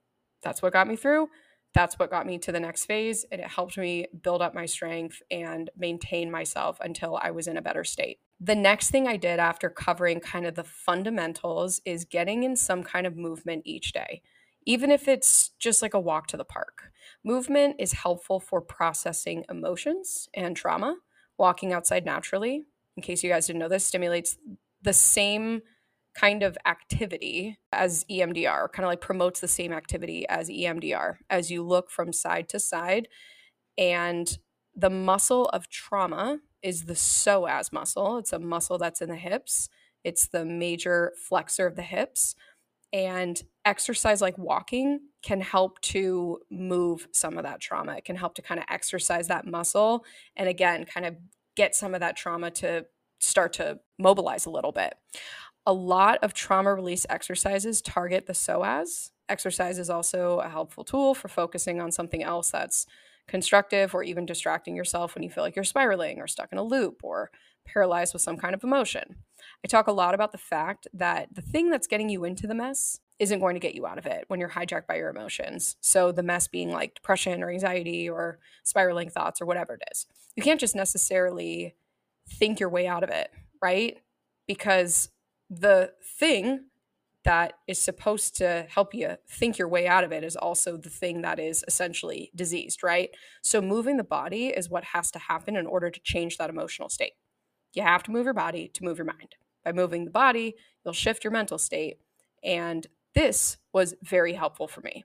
that's 0.41 0.61
what 0.61 0.73
got 0.73 0.87
me 0.87 0.95
through 0.95 1.29
that's 1.73 1.97
what 1.97 2.09
got 2.09 2.25
me 2.25 2.37
to 2.39 2.51
the 2.51 2.59
next 2.59 2.85
phase 2.85 3.25
and 3.31 3.39
it 3.39 3.47
helped 3.47 3.77
me 3.77 4.07
build 4.21 4.41
up 4.41 4.53
my 4.53 4.65
strength 4.65 5.21
and 5.31 5.69
maintain 5.77 6.29
myself 6.29 6.77
until 6.81 7.17
I 7.21 7.31
was 7.31 7.47
in 7.47 7.57
a 7.57 7.61
better 7.61 7.83
state. 7.83 8.19
The 8.43 8.55
next 8.55 8.89
thing 8.89 9.07
I 9.07 9.17
did 9.17 9.39
after 9.39 9.69
covering 9.69 10.19
kind 10.19 10.47
of 10.47 10.55
the 10.55 10.63
fundamentals 10.63 11.79
is 11.85 12.05
getting 12.05 12.41
in 12.41 12.55
some 12.55 12.81
kind 12.81 13.05
of 13.05 13.15
movement 13.15 13.61
each 13.65 13.93
day, 13.93 14.23
even 14.65 14.89
if 14.89 15.07
it's 15.07 15.49
just 15.59 15.83
like 15.83 15.93
a 15.93 15.99
walk 15.99 16.25
to 16.27 16.37
the 16.37 16.43
park. 16.43 16.91
Movement 17.23 17.75
is 17.77 17.93
helpful 17.93 18.39
for 18.39 18.59
processing 18.59 19.45
emotions 19.47 20.27
and 20.33 20.57
trauma. 20.57 20.95
Walking 21.37 21.71
outside 21.71 22.03
naturally, 22.03 22.63
in 22.97 23.03
case 23.03 23.23
you 23.23 23.29
guys 23.29 23.45
didn't 23.45 23.59
know 23.59 23.69
this, 23.69 23.85
stimulates 23.85 24.39
the 24.81 24.93
same 24.93 25.61
kind 26.15 26.41
of 26.41 26.57
activity 26.65 27.59
as 27.71 28.03
EMDR, 28.09 28.71
kind 28.71 28.85
of 28.85 28.89
like 28.89 29.01
promotes 29.01 29.39
the 29.39 29.47
same 29.47 29.71
activity 29.71 30.27
as 30.27 30.49
EMDR 30.49 31.17
as 31.29 31.51
you 31.51 31.61
look 31.61 31.91
from 31.91 32.11
side 32.11 32.49
to 32.49 32.59
side. 32.59 33.07
And 33.77 34.35
the 34.75 34.89
muscle 34.89 35.45
of 35.45 35.69
trauma 35.69 36.39
is 36.63 36.85
the 36.85 36.93
psoas 36.93 37.71
muscle. 37.71 38.17
It's 38.17 38.33
a 38.33 38.39
muscle 38.39 38.77
that's 38.77 39.01
in 39.01 39.09
the 39.09 39.15
hips, 39.15 39.69
it's 40.03 40.27
the 40.27 40.45
major 40.45 41.13
flexor 41.17 41.67
of 41.67 41.75
the 41.75 41.81
hips. 41.81 42.35
And 42.93 43.41
exercise 43.63 44.21
like 44.21 44.37
walking 44.37 44.99
can 45.23 45.39
help 45.39 45.79
to 45.79 46.39
move 46.49 47.07
some 47.13 47.37
of 47.37 47.43
that 47.43 47.61
trauma. 47.61 47.93
It 47.93 48.03
can 48.03 48.17
help 48.17 48.35
to 48.35 48.41
kind 48.41 48.59
of 48.59 48.65
exercise 48.69 49.29
that 49.29 49.45
muscle 49.45 50.03
and 50.35 50.49
again, 50.49 50.85
kind 50.85 51.05
of 51.05 51.15
get 51.55 51.73
some 51.73 51.93
of 51.93 52.01
that 52.01 52.17
trauma 52.17 52.51
to 52.51 52.85
start 53.19 53.53
to 53.53 53.79
mobilize 53.97 54.45
a 54.45 54.49
little 54.49 54.73
bit 54.73 54.95
a 55.65 55.73
lot 55.73 56.19
of 56.23 56.33
trauma 56.33 56.73
release 56.73 57.05
exercises 57.09 57.81
target 57.81 58.25
the 58.25 58.33
psoas. 58.33 59.11
Exercise 59.29 59.77
is 59.77 59.89
also 59.89 60.39
a 60.39 60.49
helpful 60.49 60.83
tool 60.83 61.13
for 61.13 61.27
focusing 61.27 61.79
on 61.79 61.91
something 61.91 62.23
else 62.23 62.49
that's 62.51 62.85
constructive 63.27 63.93
or 63.93 64.03
even 64.03 64.25
distracting 64.25 64.75
yourself 64.75 65.15
when 65.15 65.23
you 65.23 65.29
feel 65.29 65.43
like 65.43 65.55
you're 65.55 65.63
spiraling 65.63 66.19
or 66.19 66.27
stuck 66.27 66.51
in 66.51 66.57
a 66.57 66.63
loop 66.63 67.01
or 67.03 67.31
paralyzed 67.65 68.13
with 68.13 68.21
some 68.21 68.37
kind 68.37 68.53
of 68.53 68.63
emotion. 68.63 69.15
I 69.63 69.67
talk 69.67 69.87
a 69.87 69.91
lot 69.91 70.13
about 70.13 70.31
the 70.31 70.37
fact 70.37 70.87
that 70.93 71.33
the 71.33 71.41
thing 71.41 71.69
that's 71.69 71.87
getting 71.87 72.09
you 72.09 72.23
into 72.23 72.47
the 72.47 72.55
mess 72.55 72.99
isn't 73.19 73.39
going 73.39 73.53
to 73.53 73.59
get 73.59 73.75
you 73.75 73.85
out 73.85 73.99
of 73.99 74.07
it 74.07 74.25
when 74.27 74.39
you're 74.39 74.49
hijacked 74.49 74.87
by 74.87 74.95
your 74.95 75.09
emotions. 75.09 75.75
So, 75.79 76.11
the 76.11 76.23
mess 76.23 76.47
being 76.47 76.71
like 76.71 76.95
depression 76.95 77.43
or 77.43 77.51
anxiety 77.51 78.09
or 78.09 78.39
spiraling 78.63 79.11
thoughts 79.11 79.39
or 79.39 79.45
whatever 79.45 79.75
it 79.75 79.83
is. 79.91 80.07
You 80.35 80.41
can't 80.41 80.59
just 80.59 80.75
necessarily 80.75 81.75
think 82.27 82.59
your 82.59 82.69
way 82.69 82.87
out 82.87 83.03
of 83.03 83.11
it, 83.11 83.29
right? 83.61 83.97
Because 84.47 85.09
the 85.49 85.93
thing 86.01 86.65
that 87.23 87.53
is 87.67 87.79
supposed 87.79 88.35
to 88.37 88.65
help 88.69 88.93
you 88.93 89.15
think 89.29 89.57
your 89.57 89.67
way 89.67 89.87
out 89.87 90.03
of 90.03 90.11
it 90.11 90.23
is 90.23 90.35
also 90.35 90.77
the 90.77 90.89
thing 90.89 91.21
that 91.21 91.39
is 91.39 91.63
essentially 91.67 92.31
diseased, 92.35 92.83
right? 92.83 93.11
So, 93.43 93.61
moving 93.61 93.97
the 93.97 94.03
body 94.03 94.47
is 94.47 94.69
what 94.69 94.83
has 94.85 95.11
to 95.11 95.19
happen 95.19 95.55
in 95.55 95.67
order 95.67 95.89
to 95.89 95.99
change 96.03 96.37
that 96.37 96.49
emotional 96.49 96.89
state. 96.89 97.13
You 97.73 97.83
have 97.83 98.03
to 98.03 98.11
move 98.11 98.25
your 98.25 98.33
body 98.33 98.69
to 98.73 98.83
move 98.83 98.97
your 98.97 99.05
mind. 99.05 99.35
By 99.63 99.71
moving 99.71 100.05
the 100.05 100.11
body, 100.11 100.55
you'll 100.83 100.93
shift 100.93 101.23
your 101.23 101.31
mental 101.31 101.57
state. 101.57 101.97
And 102.43 102.87
this 103.13 103.57
was 103.71 103.93
very 104.01 104.33
helpful 104.33 104.67
for 104.67 104.81
me. 104.81 105.03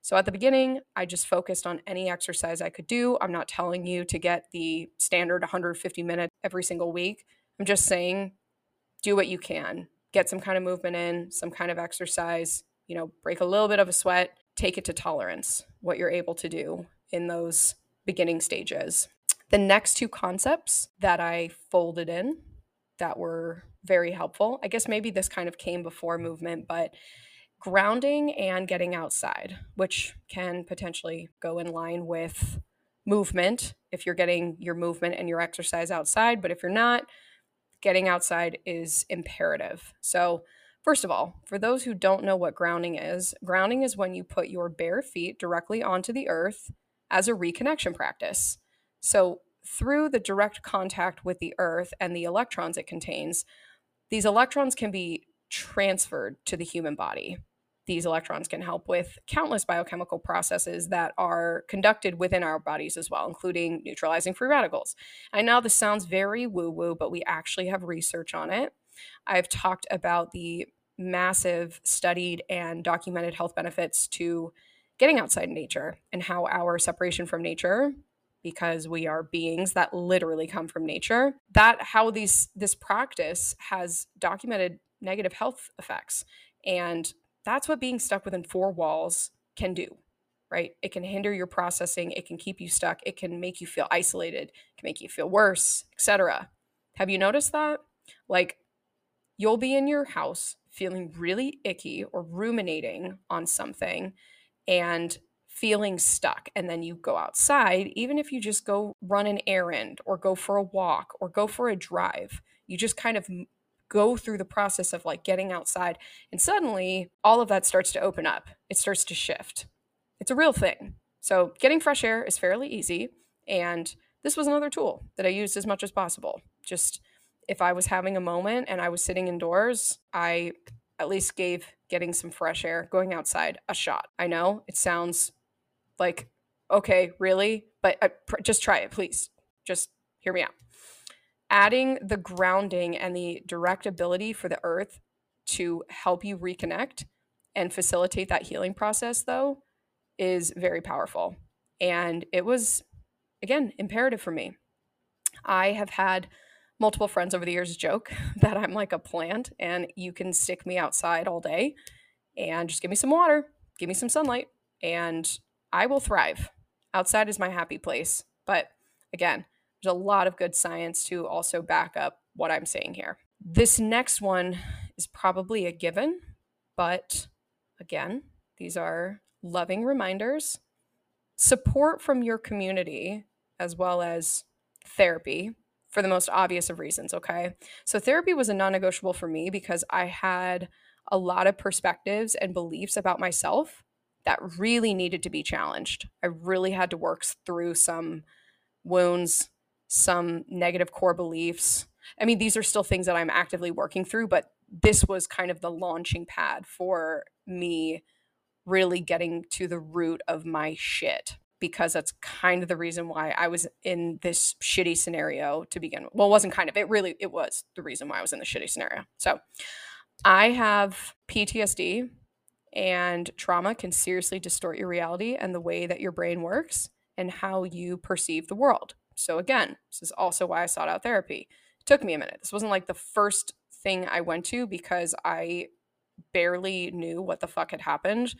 So 0.00 0.16
at 0.16 0.24
the 0.24 0.32
beginning, 0.32 0.80
I 0.94 1.06
just 1.06 1.26
focused 1.26 1.66
on 1.66 1.82
any 1.86 2.08
exercise 2.08 2.60
I 2.60 2.70
could 2.70 2.86
do. 2.86 3.18
I'm 3.20 3.32
not 3.32 3.48
telling 3.48 3.84
you 3.84 4.04
to 4.04 4.18
get 4.18 4.46
the 4.52 4.88
standard 4.96 5.42
150 5.42 6.02
minutes 6.02 6.32
every 6.44 6.62
single 6.62 6.92
week. 6.92 7.24
I'm 7.58 7.66
just 7.66 7.84
saying 7.84 8.32
do 9.02 9.16
what 9.16 9.28
you 9.28 9.38
can. 9.38 9.88
Get 10.12 10.28
some 10.28 10.40
kind 10.40 10.56
of 10.56 10.64
movement 10.64 10.96
in, 10.96 11.30
some 11.30 11.50
kind 11.50 11.70
of 11.70 11.78
exercise, 11.78 12.62
you 12.86 12.96
know, 12.96 13.12
break 13.22 13.40
a 13.40 13.44
little 13.44 13.68
bit 13.68 13.78
of 13.78 13.88
a 13.88 13.92
sweat, 13.92 14.30
take 14.56 14.78
it 14.78 14.84
to 14.86 14.92
tolerance, 14.92 15.64
what 15.80 15.98
you're 15.98 16.10
able 16.10 16.34
to 16.36 16.48
do 16.48 16.86
in 17.12 17.26
those 17.26 17.74
beginning 18.06 18.40
stages. 18.40 19.08
The 19.50 19.58
next 19.58 19.94
two 19.94 20.08
concepts 20.08 20.88
that 20.98 21.20
I 21.20 21.50
folded 21.70 22.08
in 22.08 22.38
that 22.98 23.18
were 23.18 23.64
very 23.84 24.12
helpful, 24.12 24.58
I 24.62 24.68
guess 24.68 24.88
maybe 24.88 25.10
this 25.10 25.28
kind 25.28 25.48
of 25.48 25.56
came 25.56 25.82
before 25.82 26.18
movement, 26.18 26.66
but 26.66 26.94
grounding 27.60 28.32
and 28.34 28.68
getting 28.68 28.94
outside, 28.94 29.58
which 29.76 30.14
can 30.30 30.64
potentially 30.64 31.28
go 31.40 31.58
in 31.58 31.68
line 31.68 32.06
with 32.06 32.60
movement 33.06 33.74
if 33.90 34.04
you're 34.04 34.14
getting 34.14 34.56
your 34.58 34.74
movement 34.74 35.14
and 35.18 35.28
your 35.28 35.40
exercise 35.40 35.90
outside. 35.90 36.42
But 36.42 36.50
if 36.50 36.62
you're 36.62 36.70
not, 36.70 37.04
getting 37.80 38.08
outside 38.08 38.58
is 38.66 39.04
imperative. 39.08 39.94
So, 40.00 40.42
first 40.82 41.04
of 41.04 41.10
all, 41.10 41.40
for 41.44 41.58
those 41.58 41.84
who 41.84 41.94
don't 41.94 42.24
know 42.24 42.36
what 42.36 42.54
grounding 42.54 42.96
is, 42.96 43.34
grounding 43.44 43.82
is 43.82 43.96
when 43.96 44.14
you 44.14 44.24
put 44.24 44.48
your 44.48 44.68
bare 44.68 45.02
feet 45.02 45.38
directly 45.38 45.82
onto 45.82 46.12
the 46.12 46.28
earth 46.28 46.70
as 47.10 47.28
a 47.28 47.32
reconnection 47.32 47.94
practice. 47.94 48.58
So, 49.00 49.40
through 49.66 50.08
the 50.08 50.20
direct 50.20 50.62
contact 50.62 51.24
with 51.24 51.38
the 51.40 51.54
earth 51.58 51.92
and 52.00 52.16
the 52.16 52.24
electrons 52.24 52.78
it 52.78 52.86
contains, 52.86 53.44
these 54.10 54.24
electrons 54.24 54.74
can 54.74 54.90
be 54.90 55.26
transferred 55.50 56.36
to 56.46 56.56
the 56.56 56.64
human 56.64 56.94
body. 56.94 57.38
These 57.88 58.04
electrons 58.04 58.48
can 58.48 58.60
help 58.60 58.86
with 58.86 59.18
countless 59.26 59.64
biochemical 59.64 60.18
processes 60.18 60.88
that 60.88 61.14
are 61.16 61.64
conducted 61.68 62.18
within 62.18 62.42
our 62.42 62.58
bodies 62.58 62.98
as 62.98 63.08
well, 63.08 63.26
including 63.26 63.80
neutralizing 63.82 64.34
free 64.34 64.46
radicals. 64.46 64.94
I 65.32 65.40
know 65.40 65.62
this 65.62 65.74
sounds 65.74 66.04
very 66.04 66.46
woo 66.46 66.70
woo, 66.70 66.94
but 66.94 67.10
we 67.10 67.22
actually 67.26 67.68
have 67.68 67.82
research 67.82 68.34
on 68.34 68.52
it. 68.52 68.74
I've 69.26 69.48
talked 69.48 69.86
about 69.90 70.32
the 70.32 70.66
massive 70.98 71.80
studied 71.82 72.42
and 72.50 72.84
documented 72.84 73.32
health 73.32 73.54
benefits 73.54 74.06
to 74.08 74.52
getting 74.98 75.18
outside 75.18 75.48
nature 75.48 75.96
and 76.12 76.22
how 76.22 76.44
our 76.44 76.78
separation 76.78 77.24
from 77.24 77.40
nature 77.40 77.92
because 78.42 78.86
we 78.86 79.06
are 79.06 79.22
beings 79.22 79.72
that 79.72 79.94
literally 79.94 80.46
come 80.46 80.68
from 80.68 80.84
nature 80.84 81.34
that 81.52 81.80
how 81.80 82.10
these 82.10 82.48
this 82.54 82.74
practice 82.74 83.54
has 83.70 84.08
documented 84.18 84.78
negative 85.00 85.32
health 85.32 85.70
effects 85.78 86.26
and 86.66 87.14
that's 87.48 87.68
what 87.68 87.80
being 87.80 87.98
stuck 87.98 88.24
within 88.24 88.44
four 88.44 88.70
walls 88.70 89.30
can 89.56 89.74
do, 89.74 89.86
right? 90.50 90.72
It 90.82 90.92
can 90.92 91.02
hinder 91.02 91.32
your 91.32 91.46
processing, 91.46 92.12
it 92.12 92.26
can 92.26 92.36
keep 92.36 92.60
you 92.60 92.68
stuck, 92.68 93.00
it 93.06 93.16
can 93.16 93.40
make 93.40 93.60
you 93.60 93.66
feel 93.66 93.88
isolated, 93.90 94.48
it 94.48 94.78
can 94.78 94.86
make 94.86 95.00
you 95.00 95.08
feel 95.08 95.28
worse, 95.28 95.84
etc. 95.94 96.50
Have 96.96 97.10
you 97.10 97.18
noticed 97.18 97.52
that? 97.52 97.80
Like 98.28 98.58
you'll 99.38 99.56
be 99.56 99.74
in 99.74 99.88
your 99.88 100.04
house 100.04 100.56
feeling 100.70 101.12
really 101.16 101.58
icky 101.64 102.04
or 102.04 102.22
ruminating 102.22 103.18
on 103.30 103.46
something 103.46 104.12
and 104.66 105.16
feeling 105.48 105.98
stuck 105.98 106.50
and 106.54 106.68
then 106.68 106.82
you 106.82 106.94
go 106.94 107.16
outside 107.16 107.90
even 107.96 108.16
if 108.16 108.30
you 108.30 108.40
just 108.40 108.64
go 108.64 108.94
run 109.02 109.26
an 109.26 109.40
errand 109.46 110.00
or 110.04 110.16
go 110.16 110.36
for 110.36 110.56
a 110.56 110.62
walk 110.62 111.14
or 111.20 111.28
go 111.28 111.48
for 111.48 111.68
a 111.68 111.74
drive 111.74 112.42
you 112.68 112.76
just 112.76 112.96
kind 112.96 113.16
of 113.16 113.26
go 113.88 114.16
through 114.16 114.38
the 114.38 114.44
process 114.44 114.92
of 114.92 115.04
like 115.04 115.24
getting 115.24 115.52
outside 115.52 115.98
and 116.30 116.40
suddenly 116.40 117.10
all 117.24 117.40
of 117.40 117.48
that 117.48 117.66
starts 117.66 117.92
to 117.92 118.00
open 118.00 118.26
up. 118.26 118.48
It 118.68 118.78
starts 118.78 119.04
to 119.04 119.14
shift. 119.14 119.66
It's 120.20 120.30
a 120.30 120.36
real 120.36 120.52
thing. 120.52 120.94
So 121.20 121.52
getting 121.58 121.80
fresh 121.80 122.04
air 122.04 122.22
is 122.24 122.38
fairly 122.38 122.68
easy 122.68 123.08
and 123.46 123.94
this 124.24 124.36
was 124.36 124.46
another 124.46 124.70
tool 124.70 125.04
that 125.16 125.26
i 125.26 125.30
used 125.30 125.56
as 125.56 125.66
much 125.66 125.82
as 125.82 125.90
possible. 125.90 126.40
Just 126.64 127.00
if 127.48 127.62
i 127.62 127.72
was 127.72 127.86
having 127.86 128.16
a 128.16 128.20
moment 128.20 128.66
and 128.68 128.80
i 128.80 128.88
was 128.88 129.02
sitting 129.02 129.28
indoors 129.28 129.98
i 130.12 130.52
at 130.98 131.08
least 131.08 131.36
gave 131.36 131.66
getting 131.88 132.12
some 132.12 132.30
fresh 132.30 132.64
air 132.64 132.88
going 132.90 133.14
outside 133.14 133.58
a 133.68 133.74
shot. 133.74 134.08
I 134.18 134.26
know 134.26 134.62
it 134.66 134.76
sounds 134.76 135.32
like 135.98 136.28
okay 136.70 137.12
really? 137.18 137.66
But 137.82 137.96
uh, 138.02 138.08
pr- 138.26 138.42
just 138.42 138.62
try 138.62 138.78
it 138.78 138.90
please. 138.90 139.30
Just 139.64 139.90
hear 140.20 140.32
me 140.32 140.42
out 140.42 140.54
adding 141.50 141.98
the 142.02 142.16
grounding 142.16 142.96
and 142.96 143.14
the 143.14 143.42
direct 143.46 143.86
ability 143.86 144.32
for 144.32 144.48
the 144.48 144.60
earth 144.62 145.00
to 145.46 145.82
help 145.88 146.24
you 146.24 146.36
reconnect 146.36 147.04
and 147.54 147.72
facilitate 147.72 148.28
that 148.28 148.42
healing 148.42 148.74
process, 148.74 149.22
though, 149.22 149.62
is 150.18 150.52
very 150.56 150.80
powerful. 150.80 151.36
And 151.80 152.24
it 152.32 152.44
was, 152.44 152.84
again, 153.42 153.72
imperative 153.78 154.20
for 154.20 154.30
me. 154.30 154.56
I 155.44 155.72
have 155.72 155.90
had 155.90 156.28
multiple 156.80 157.08
friends 157.08 157.34
over 157.34 157.44
the 157.44 157.52
years 157.52 157.76
joke 157.76 158.12
that 158.40 158.56
I'm 158.56 158.72
like 158.72 158.92
a 158.92 158.98
plant 158.98 159.50
and 159.58 159.88
you 159.96 160.12
can 160.12 160.32
stick 160.32 160.66
me 160.66 160.78
outside 160.78 161.26
all 161.26 161.40
day 161.40 161.74
and 162.36 162.68
just 162.68 162.82
give 162.82 162.90
me 162.90 162.96
some 162.96 163.10
water, 163.10 163.46
give 163.78 163.88
me 163.88 163.94
some 163.94 164.08
sunlight, 164.08 164.48
and 164.82 165.38
I 165.72 165.86
will 165.86 166.00
thrive. 166.00 166.50
Outside 166.94 167.28
is 167.28 167.38
my 167.38 167.48
happy 167.48 167.78
place. 167.78 168.24
But 168.46 168.68
again, 169.12 169.44
there's 169.82 169.92
a 169.92 169.96
lot 169.96 170.26
of 170.26 170.36
good 170.36 170.54
science 170.54 171.04
to 171.04 171.26
also 171.26 171.62
back 171.62 171.96
up 171.96 172.20
what 172.34 172.50
I'm 172.50 172.66
saying 172.66 172.94
here. 172.94 173.18
This 173.44 173.78
next 173.78 174.20
one 174.20 174.58
is 174.96 175.06
probably 175.06 175.66
a 175.66 175.72
given, 175.72 176.20
but 176.76 177.28
again, 177.80 178.22
these 178.58 178.76
are 178.76 179.20
loving 179.42 179.84
reminders. 179.84 180.58
Support 181.36 182.02
from 182.02 182.22
your 182.22 182.38
community 182.38 183.24
as 183.60 183.76
well 183.76 184.02
as 184.02 184.44
therapy 184.84 185.52
for 185.88 186.02
the 186.02 186.08
most 186.08 186.28
obvious 186.30 186.68
of 186.68 186.80
reasons, 186.80 187.14
okay? 187.14 187.54
So, 187.84 187.98
therapy 187.98 188.34
was 188.34 188.48
a 188.48 188.54
non 188.54 188.72
negotiable 188.72 189.12
for 189.12 189.28
me 189.28 189.48
because 189.48 189.84
I 189.88 190.06
had 190.06 190.68
a 191.10 191.16
lot 191.16 191.46
of 191.46 191.56
perspectives 191.56 192.34
and 192.34 192.52
beliefs 192.52 192.96
about 192.96 193.20
myself 193.20 193.82
that 194.24 194.58
really 194.58 194.92
needed 194.92 195.22
to 195.22 195.30
be 195.30 195.42
challenged. 195.42 196.08
I 196.22 196.26
really 196.26 196.72
had 196.72 196.90
to 196.90 196.96
work 196.96 197.24
through 197.46 197.74
some 197.74 198.24
wounds 198.84 199.48
some 199.88 200.44
negative 200.48 200.92
core 200.92 201.14
beliefs. 201.14 201.86
I 202.20 202.24
mean, 202.24 202.38
these 202.38 202.56
are 202.56 202.62
still 202.62 202.84
things 202.84 203.06
that 203.06 203.16
I'm 203.16 203.30
actively 203.30 203.70
working 203.70 204.04
through, 204.04 204.28
but 204.28 204.52
this 204.70 205.04
was 205.04 205.26
kind 205.26 205.50
of 205.50 205.60
the 205.60 205.70
launching 205.70 206.26
pad 206.26 206.66
for 206.66 207.24
me 207.46 208.04
really 208.66 209.00
getting 209.00 209.44
to 209.50 209.66
the 209.66 209.78
root 209.78 210.20
of 210.28 210.44
my 210.44 210.76
shit 210.78 211.38
because 211.60 211.92
that's 211.92 212.12
kind 212.22 212.62
of 212.62 212.68
the 212.68 212.76
reason 212.76 213.08
why 213.08 213.34
I 213.36 213.48
was 213.48 213.66
in 213.82 214.18
this 214.22 214.54
shitty 214.62 214.96
scenario 214.96 215.64
to 215.64 215.80
begin 215.80 216.04
with. 216.04 216.12
Well, 216.14 216.28
it 216.28 216.30
wasn't 216.30 216.52
kind 216.52 216.68
of, 216.68 216.76
it 216.76 216.88
really 216.88 217.16
it 217.18 217.32
was 217.32 217.64
the 217.74 217.82
reason 217.82 218.08
why 218.08 218.18
I 218.18 218.22
was 218.22 218.32
in 218.32 218.38
the 218.38 218.44
shitty 218.44 218.70
scenario. 218.70 219.04
So, 219.16 219.40
I 220.24 220.50
have 220.50 221.14
PTSD 221.28 222.10
and 222.72 223.30
trauma 223.36 223.74
can 223.74 223.92
seriously 223.92 224.40
distort 224.40 224.76
your 224.76 224.88
reality 224.88 225.36
and 225.36 225.54
the 225.54 225.60
way 225.60 225.86
that 225.86 226.00
your 226.00 226.12
brain 226.12 226.42
works 226.42 226.90
and 227.16 227.30
how 227.30 227.64
you 227.64 227.96
perceive 227.96 228.48
the 228.48 228.54
world. 228.54 228.94
So, 229.18 229.38
again, 229.38 229.76
this 229.90 230.02
is 230.02 230.12
also 230.12 230.46
why 230.46 230.62
I 230.62 230.66
sought 230.66 230.88
out 230.88 231.02
therapy. 231.02 231.48
It 231.80 231.86
took 231.86 232.04
me 232.04 232.14
a 232.14 232.18
minute. 232.18 232.38
This 232.40 232.52
wasn't 232.52 232.70
like 232.70 232.86
the 232.86 232.94
first 232.94 233.52
thing 233.82 234.06
I 234.08 234.20
went 234.20 234.44
to 234.46 234.66
because 234.66 235.14
I 235.24 235.68
barely 236.32 236.90
knew 236.90 237.20
what 237.20 237.40
the 237.40 237.46
fuck 237.46 237.72
had 237.72 237.82
happened 237.82 238.34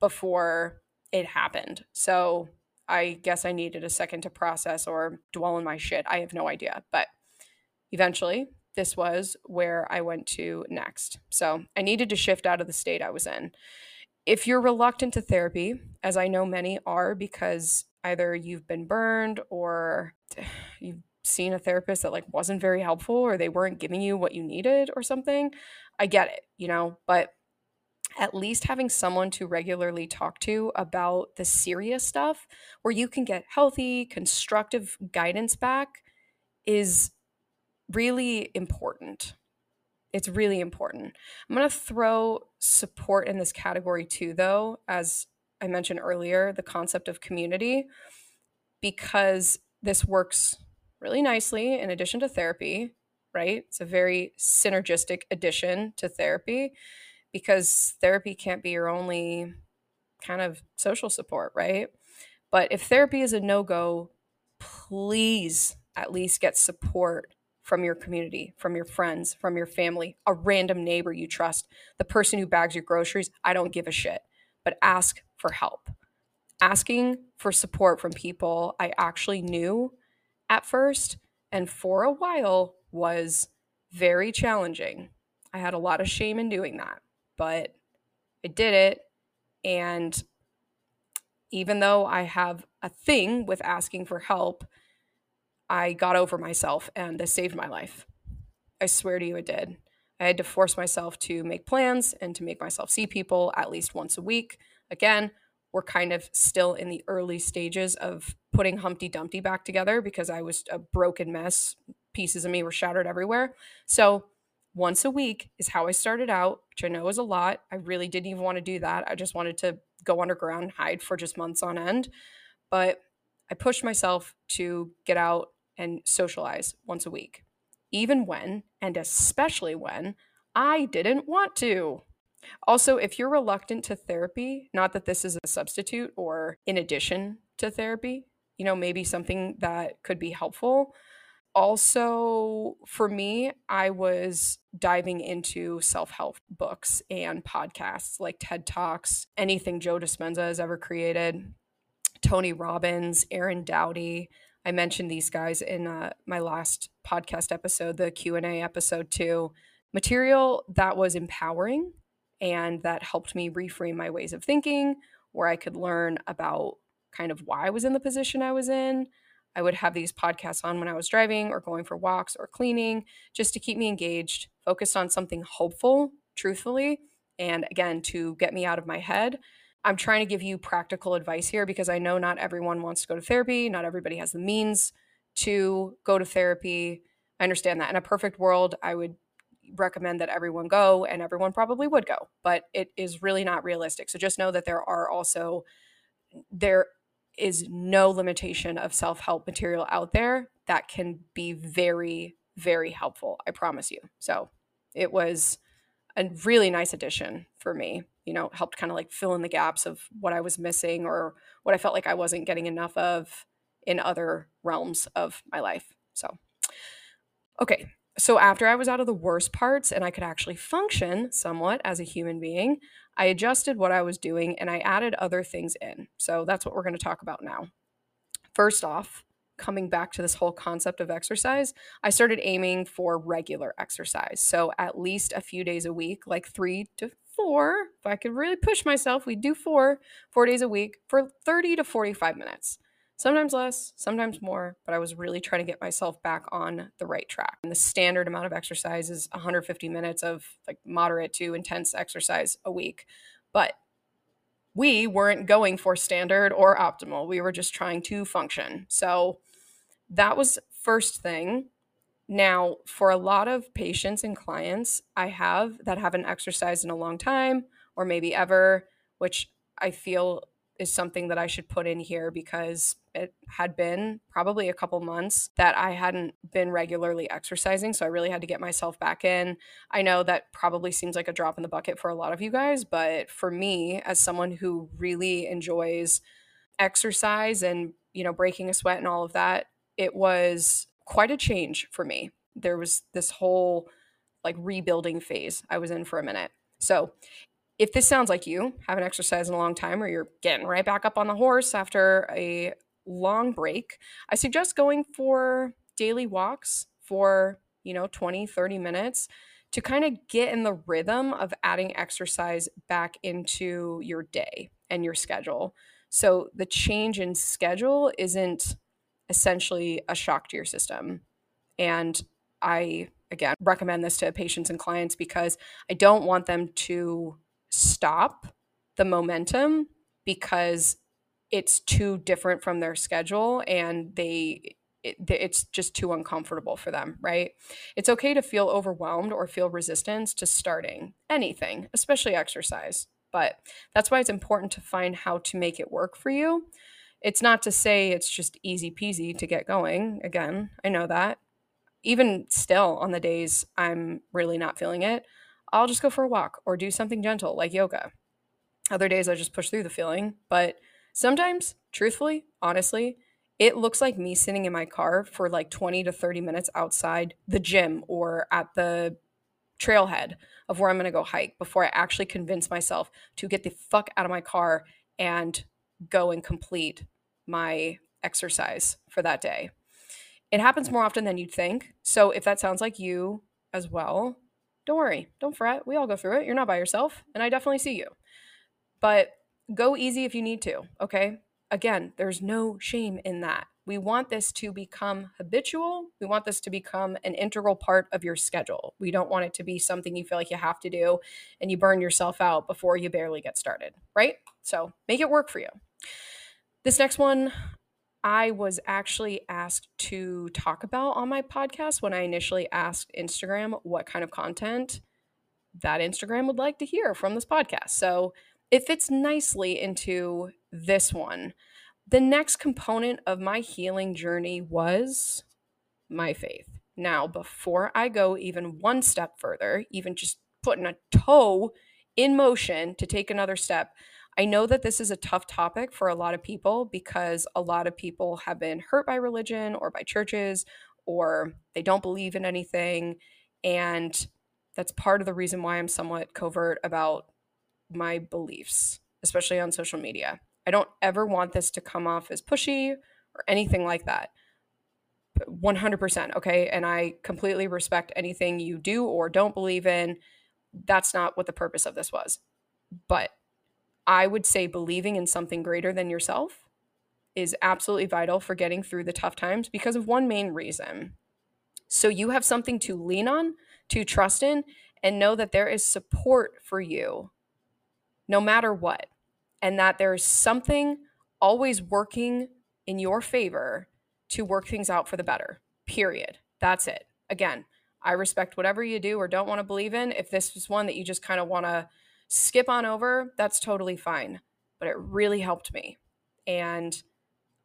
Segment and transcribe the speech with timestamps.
[0.00, 1.84] before it happened.
[1.92, 2.48] So,
[2.88, 6.04] I guess I needed a second to process or dwell on my shit.
[6.08, 6.82] I have no idea.
[6.92, 7.08] But
[7.90, 11.18] eventually, this was where I went to next.
[11.30, 13.52] So, I needed to shift out of the state I was in.
[14.24, 19.40] If you're reluctant to therapy, as I know many are because either you've been burned
[19.50, 20.14] or
[20.80, 24.34] you've seen a therapist that like wasn't very helpful or they weren't giving you what
[24.34, 25.50] you needed or something.
[25.98, 27.30] I get it, you know, but
[28.18, 32.46] at least having someone to regularly talk to about the serious stuff
[32.82, 36.02] where you can get healthy, constructive guidance back
[36.66, 37.12] is
[37.92, 39.34] really important.
[40.12, 41.14] It's really important.
[41.48, 45.26] I'm going to throw support in this category too, though, as
[45.62, 47.86] I mentioned earlier, the concept of community,
[48.80, 50.56] because this works
[51.00, 52.90] really nicely in addition to therapy,
[53.32, 53.64] right?
[53.68, 56.72] It's a very synergistic addition to therapy
[57.32, 59.54] because therapy can't be your only
[60.22, 61.88] kind of social support, right?
[62.50, 64.10] But if therapy is a no go,
[64.60, 70.34] please at least get support from your community, from your friends, from your family, a
[70.34, 73.30] random neighbor you trust, the person who bags your groceries.
[73.44, 74.20] I don't give a shit,
[74.64, 75.90] but ask for help.
[76.60, 79.92] Asking for support from people I actually knew
[80.48, 81.18] at first
[81.50, 83.48] and for a while was
[83.92, 85.10] very challenging.
[85.52, 87.02] I had a lot of shame in doing that,
[87.36, 87.74] but
[88.44, 89.00] I did it.
[89.64, 90.22] And
[91.50, 94.64] even though I have a thing with asking for help,
[95.68, 98.06] I got over myself and this saved my life.
[98.80, 99.76] I swear to you, it did.
[100.20, 103.70] I had to force myself to make plans and to make myself see people at
[103.70, 104.58] least once a week.
[104.92, 105.32] Again,
[105.72, 110.30] we're kind of still in the early stages of putting Humpty Dumpty back together because
[110.30, 111.74] I was a broken mess.
[112.12, 113.54] Pieces of me were shattered everywhere.
[113.86, 114.26] So,
[114.74, 117.60] once a week is how I started out, which I know is a lot.
[117.70, 119.04] I really didn't even want to do that.
[119.06, 122.08] I just wanted to go underground, hide for just months on end.
[122.70, 123.02] But
[123.50, 127.44] I pushed myself to get out and socialize once a week,
[127.90, 130.14] even when, and especially when,
[130.54, 132.02] I didn't want to.
[132.66, 137.38] Also, if you're reluctant to therapy, not that this is a substitute or in addition
[137.58, 138.26] to therapy,
[138.58, 140.94] you know, maybe something that could be helpful.
[141.54, 149.26] Also, for me, I was diving into self help books and podcasts like TED Talks,
[149.36, 151.52] anything Joe Dispenza has ever created,
[152.22, 154.30] Tony Robbins, Aaron Doughty.
[154.64, 159.10] I mentioned these guys in uh, my last podcast episode, the Q and A episode
[159.10, 159.52] too.
[159.92, 161.92] Material that was empowering
[162.42, 164.96] and that helped me reframe my ways of thinking,
[165.32, 166.74] where I could learn about
[167.10, 169.06] kind of why I was in the position I was in.
[169.56, 172.46] I would have these podcasts on when I was driving or going for walks or
[172.46, 177.00] cleaning, just to keep me engaged, focused on something hopeful, truthfully,
[177.38, 179.38] and again, to get me out of my head
[179.84, 183.08] I'm trying to give you practical advice here because I know not everyone wants to
[183.08, 183.68] go to therapy.
[183.68, 184.92] Not everybody has the means
[185.36, 187.02] to go to therapy.
[187.40, 187.90] I understand that.
[187.90, 189.16] In a perfect world, I would
[189.76, 194.10] recommend that everyone go and everyone probably would go, but it is really not realistic.
[194.10, 195.64] So just know that there are also,
[196.50, 196.86] there
[197.38, 203.38] is no limitation of self help material out there that can be very, very helpful.
[203.46, 203.98] I promise you.
[204.18, 204.50] So
[204.94, 205.58] it was
[206.16, 209.48] a really nice addition for me you know, helped kind of like fill in the
[209.48, 212.96] gaps of what I was missing or what I felt like I wasn't getting enough
[212.96, 213.46] of
[213.86, 215.92] in other realms of my life.
[216.14, 216.38] So,
[217.60, 217.86] okay.
[218.18, 221.80] So, after I was out of the worst parts and I could actually function somewhat
[221.82, 222.78] as a human being,
[223.16, 226.08] I adjusted what I was doing and I added other things in.
[226.18, 227.68] So, that's what we're going to talk about now.
[228.54, 229.24] First off,
[229.56, 231.72] coming back to this whole concept of exercise,
[232.02, 234.42] I started aiming for regular exercise.
[234.42, 238.32] So, at least a few days a week, like three to four, if I could
[238.32, 242.78] really push myself, we'd do four, four days a week for 30 to 45 minutes.
[243.16, 247.06] Sometimes less, sometimes more, but I was really trying to get myself back on the
[247.06, 247.58] right track.
[247.62, 252.56] And the standard amount of exercise is 150 minutes of like moderate to intense exercise
[252.64, 253.06] a week.
[253.52, 253.74] But
[254.74, 257.28] we weren't going for standard or optimal.
[257.28, 258.86] We were just trying to function.
[258.88, 259.38] So
[260.10, 261.66] that was first thing.
[262.28, 266.96] Now, for a lot of patients and clients I have that haven't exercised in a
[266.96, 270.42] long time or maybe ever, which I feel
[270.82, 275.00] is something that I should put in here because it had been probably a couple
[275.00, 277.92] months that I hadn't been regularly exercising.
[277.92, 279.56] So I really had to get myself back in.
[279.90, 282.42] I know that probably seems like a drop in the bucket for a lot of
[282.42, 286.20] you guys, but for me, as someone who really enjoys
[286.78, 289.66] exercise and, you know, breaking a sweat and all of that,
[289.96, 292.30] it was quite a change for me.
[292.56, 293.88] There was this whole
[294.44, 296.50] like rebuilding phase I was in for a minute.
[296.80, 297.12] So,
[297.82, 300.84] if this sounds like you, haven't exercised in a long time, or you're getting right
[300.84, 302.74] back up on the horse after a
[303.06, 309.26] long break, I suggest going for daily walks for, you know, 20, 30 minutes
[309.72, 315.04] to kind of get in the rhythm of adding exercise back into your day and
[315.04, 315.74] your schedule.
[316.08, 318.76] So the change in schedule isn't
[319.28, 321.22] essentially a shock to your system.
[321.80, 322.22] And
[322.60, 325.58] I, again, recommend this to patients and clients because
[325.90, 327.38] I don't want them to
[327.72, 328.54] stop
[328.96, 329.88] the momentum
[330.24, 330.98] because
[331.50, 337.18] it's too different from their schedule and they it, it's just too uncomfortable for them,
[337.20, 337.52] right?
[337.96, 343.08] It's okay to feel overwhelmed or feel resistance to starting anything, especially exercise.
[343.32, 343.56] But
[343.94, 346.66] that's why it's important to find how to make it work for you.
[347.20, 350.20] It's not to say it's just easy peasy to get going.
[350.22, 351.38] Again, I know that.
[352.04, 355.24] Even still, on the days I'm really not feeling it,
[355.72, 358.12] I'll just go for a walk or do something gentle like yoga.
[358.90, 360.34] Other days I just push through the feeling.
[360.48, 360.76] But
[361.12, 363.16] sometimes, truthfully, honestly,
[363.58, 367.34] it looks like me sitting in my car for like 20 to 30 minutes outside
[367.46, 369.16] the gym or at the
[369.80, 370.34] trailhead
[370.68, 373.70] of where I'm going to go hike before I actually convince myself to get the
[373.70, 374.84] fuck out of my car
[375.18, 375.64] and
[376.08, 377.04] go and complete
[377.46, 379.70] my exercise for that day.
[380.50, 381.94] It happens more often than you'd think.
[382.02, 384.36] So if that sounds like you as well,
[384.86, 385.86] don't worry, don't fret.
[385.86, 386.46] We all go through it.
[386.46, 388.08] You're not by yourself, and I definitely see you.
[389.00, 389.30] But
[389.74, 391.38] go easy if you need to, okay?
[391.70, 393.66] Again, there's no shame in that.
[393.84, 396.06] We want this to become habitual.
[396.20, 398.94] We want this to become an integral part of your schedule.
[399.00, 401.18] We don't want it to be something you feel like you have to do
[401.60, 404.36] and you burn yourself out before you barely get started, right?
[404.62, 405.68] So make it work for you.
[406.84, 407.52] This next one,
[408.24, 413.80] I was actually asked to talk about on my podcast when I initially asked Instagram
[413.82, 415.00] what kind of content
[415.80, 417.90] that Instagram would like to hear from this podcast.
[417.90, 418.32] So
[418.70, 421.54] it fits nicely into this one.
[422.06, 425.44] The next component of my healing journey was
[426.08, 426.68] my faith.
[426.96, 431.72] Now, before I go even one step further, even just putting a toe
[432.16, 433.92] in motion to take another step,
[434.38, 437.60] I know that this is a tough topic for a lot of people because a
[437.60, 440.64] lot of people have been hurt by religion or by churches
[441.04, 443.16] or they don't believe in anything.
[443.62, 444.26] And
[444.74, 447.26] that's part of the reason why I'm somewhat covert about
[447.90, 450.40] my beliefs, especially on social media.
[450.66, 454.30] I don't ever want this to come off as pushy or anything like that.
[455.46, 456.36] 100%.
[456.36, 456.68] Okay.
[456.68, 460.16] And I completely respect anything you do or don't believe in.
[460.72, 462.38] That's not what the purpose of this was.
[463.08, 463.30] But
[464.06, 466.64] I would say believing in something greater than yourself
[467.34, 471.14] is absolutely vital for getting through the tough times because of one main reason.
[471.88, 473.54] So you have something to lean on,
[473.90, 474.64] to trust in,
[475.02, 477.30] and know that there is support for you
[478.28, 479.06] no matter what,
[479.60, 480.98] and that there's something
[481.40, 482.48] always working
[482.86, 483.88] in your favor
[484.30, 485.60] to work things out for the better.
[485.86, 486.38] Period.
[486.60, 487.06] That's it.
[487.28, 487.64] Again,
[488.02, 490.12] I respect whatever you do or don't want to believe in.
[490.12, 491.88] If this is one that you just kind of want to
[492.32, 494.40] skip on over, that's totally fine.
[494.80, 495.98] But it really helped me.
[496.46, 497.00] And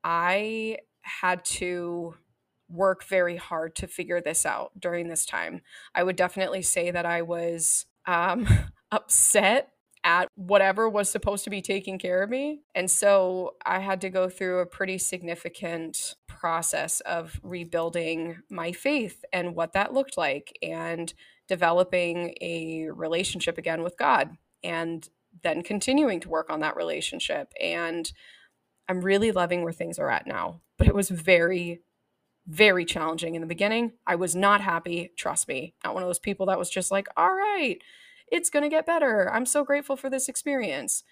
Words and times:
I 0.03 0.79
had 1.01 1.45
to 1.45 2.15
work 2.69 3.05
very 3.05 3.37
hard 3.37 3.75
to 3.77 3.87
figure 3.87 4.19
this 4.19 4.45
out 4.45 4.71
during 4.77 5.07
this 5.07 5.25
time. 5.25 5.61
I 5.95 6.03
would 6.03 6.17
definitely 6.17 6.63
say 6.63 6.91
that 6.91 7.05
I 7.05 7.21
was 7.21 7.85
um, 8.05 8.45
upset 8.91 9.69
at 10.03 10.27
whatever 10.35 10.89
was 10.89 11.09
supposed 11.09 11.45
to 11.45 11.49
be 11.49 11.61
taking 11.61 11.97
care 11.97 12.21
of 12.21 12.29
me. 12.29 12.59
And 12.75 12.91
so 12.91 13.55
I 13.65 13.79
had 13.79 14.01
to 14.01 14.09
go 14.09 14.27
through 14.29 14.59
a 14.59 14.65
pretty 14.65 14.97
significant 14.97 16.15
process 16.27 16.99
of 17.01 17.39
rebuilding 17.41 18.39
my 18.49 18.73
faith 18.73 19.23
and 19.31 19.55
what 19.55 19.73
that 19.73 19.93
looked 19.93 20.17
like 20.17 20.57
and 20.61 21.13
developing 21.47 22.35
a 22.41 22.89
relationship 22.89 23.57
again 23.57 23.81
with 23.81 23.97
God 23.97 24.37
and 24.63 25.07
then 25.43 25.63
continuing 25.63 26.19
to 26.21 26.29
work 26.29 26.49
on 26.49 26.59
that 26.61 26.75
relationship. 26.75 27.53
And 27.61 28.11
I'm 28.89 29.01
really 29.01 29.31
loving 29.31 29.63
where 29.63 29.73
things 29.73 29.99
are 29.99 30.09
at 30.09 30.27
now. 30.27 30.61
But 30.77 30.87
it 30.87 30.95
was 30.95 31.09
very, 31.09 31.81
very 32.47 32.85
challenging 32.85 33.35
in 33.35 33.41
the 33.41 33.47
beginning. 33.47 33.93
I 34.05 34.15
was 34.15 34.35
not 34.35 34.61
happy, 34.61 35.11
trust 35.17 35.47
me. 35.47 35.75
Not 35.83 35.93
one 35.93 36.03
of 36.03 36.09
those 36.09 36.19
people 36.19 36.45
that 36.47 36.59
was 36.59 36.69
just 36.69 36.91
like, 36.91 37.07
all 37.17 37.33
right, 37.33 37.77
it's 38.31 38.49
going 38.49 38.63
to 38.63 38.69
get 38.69 38.85
better. 38.85 39.31
I'm 39.33 39.45
so 39.45 39.63
grateful 39.63 39.95
for 39.95 40.09
this 40.09 40.29
experience. 40.29 41.03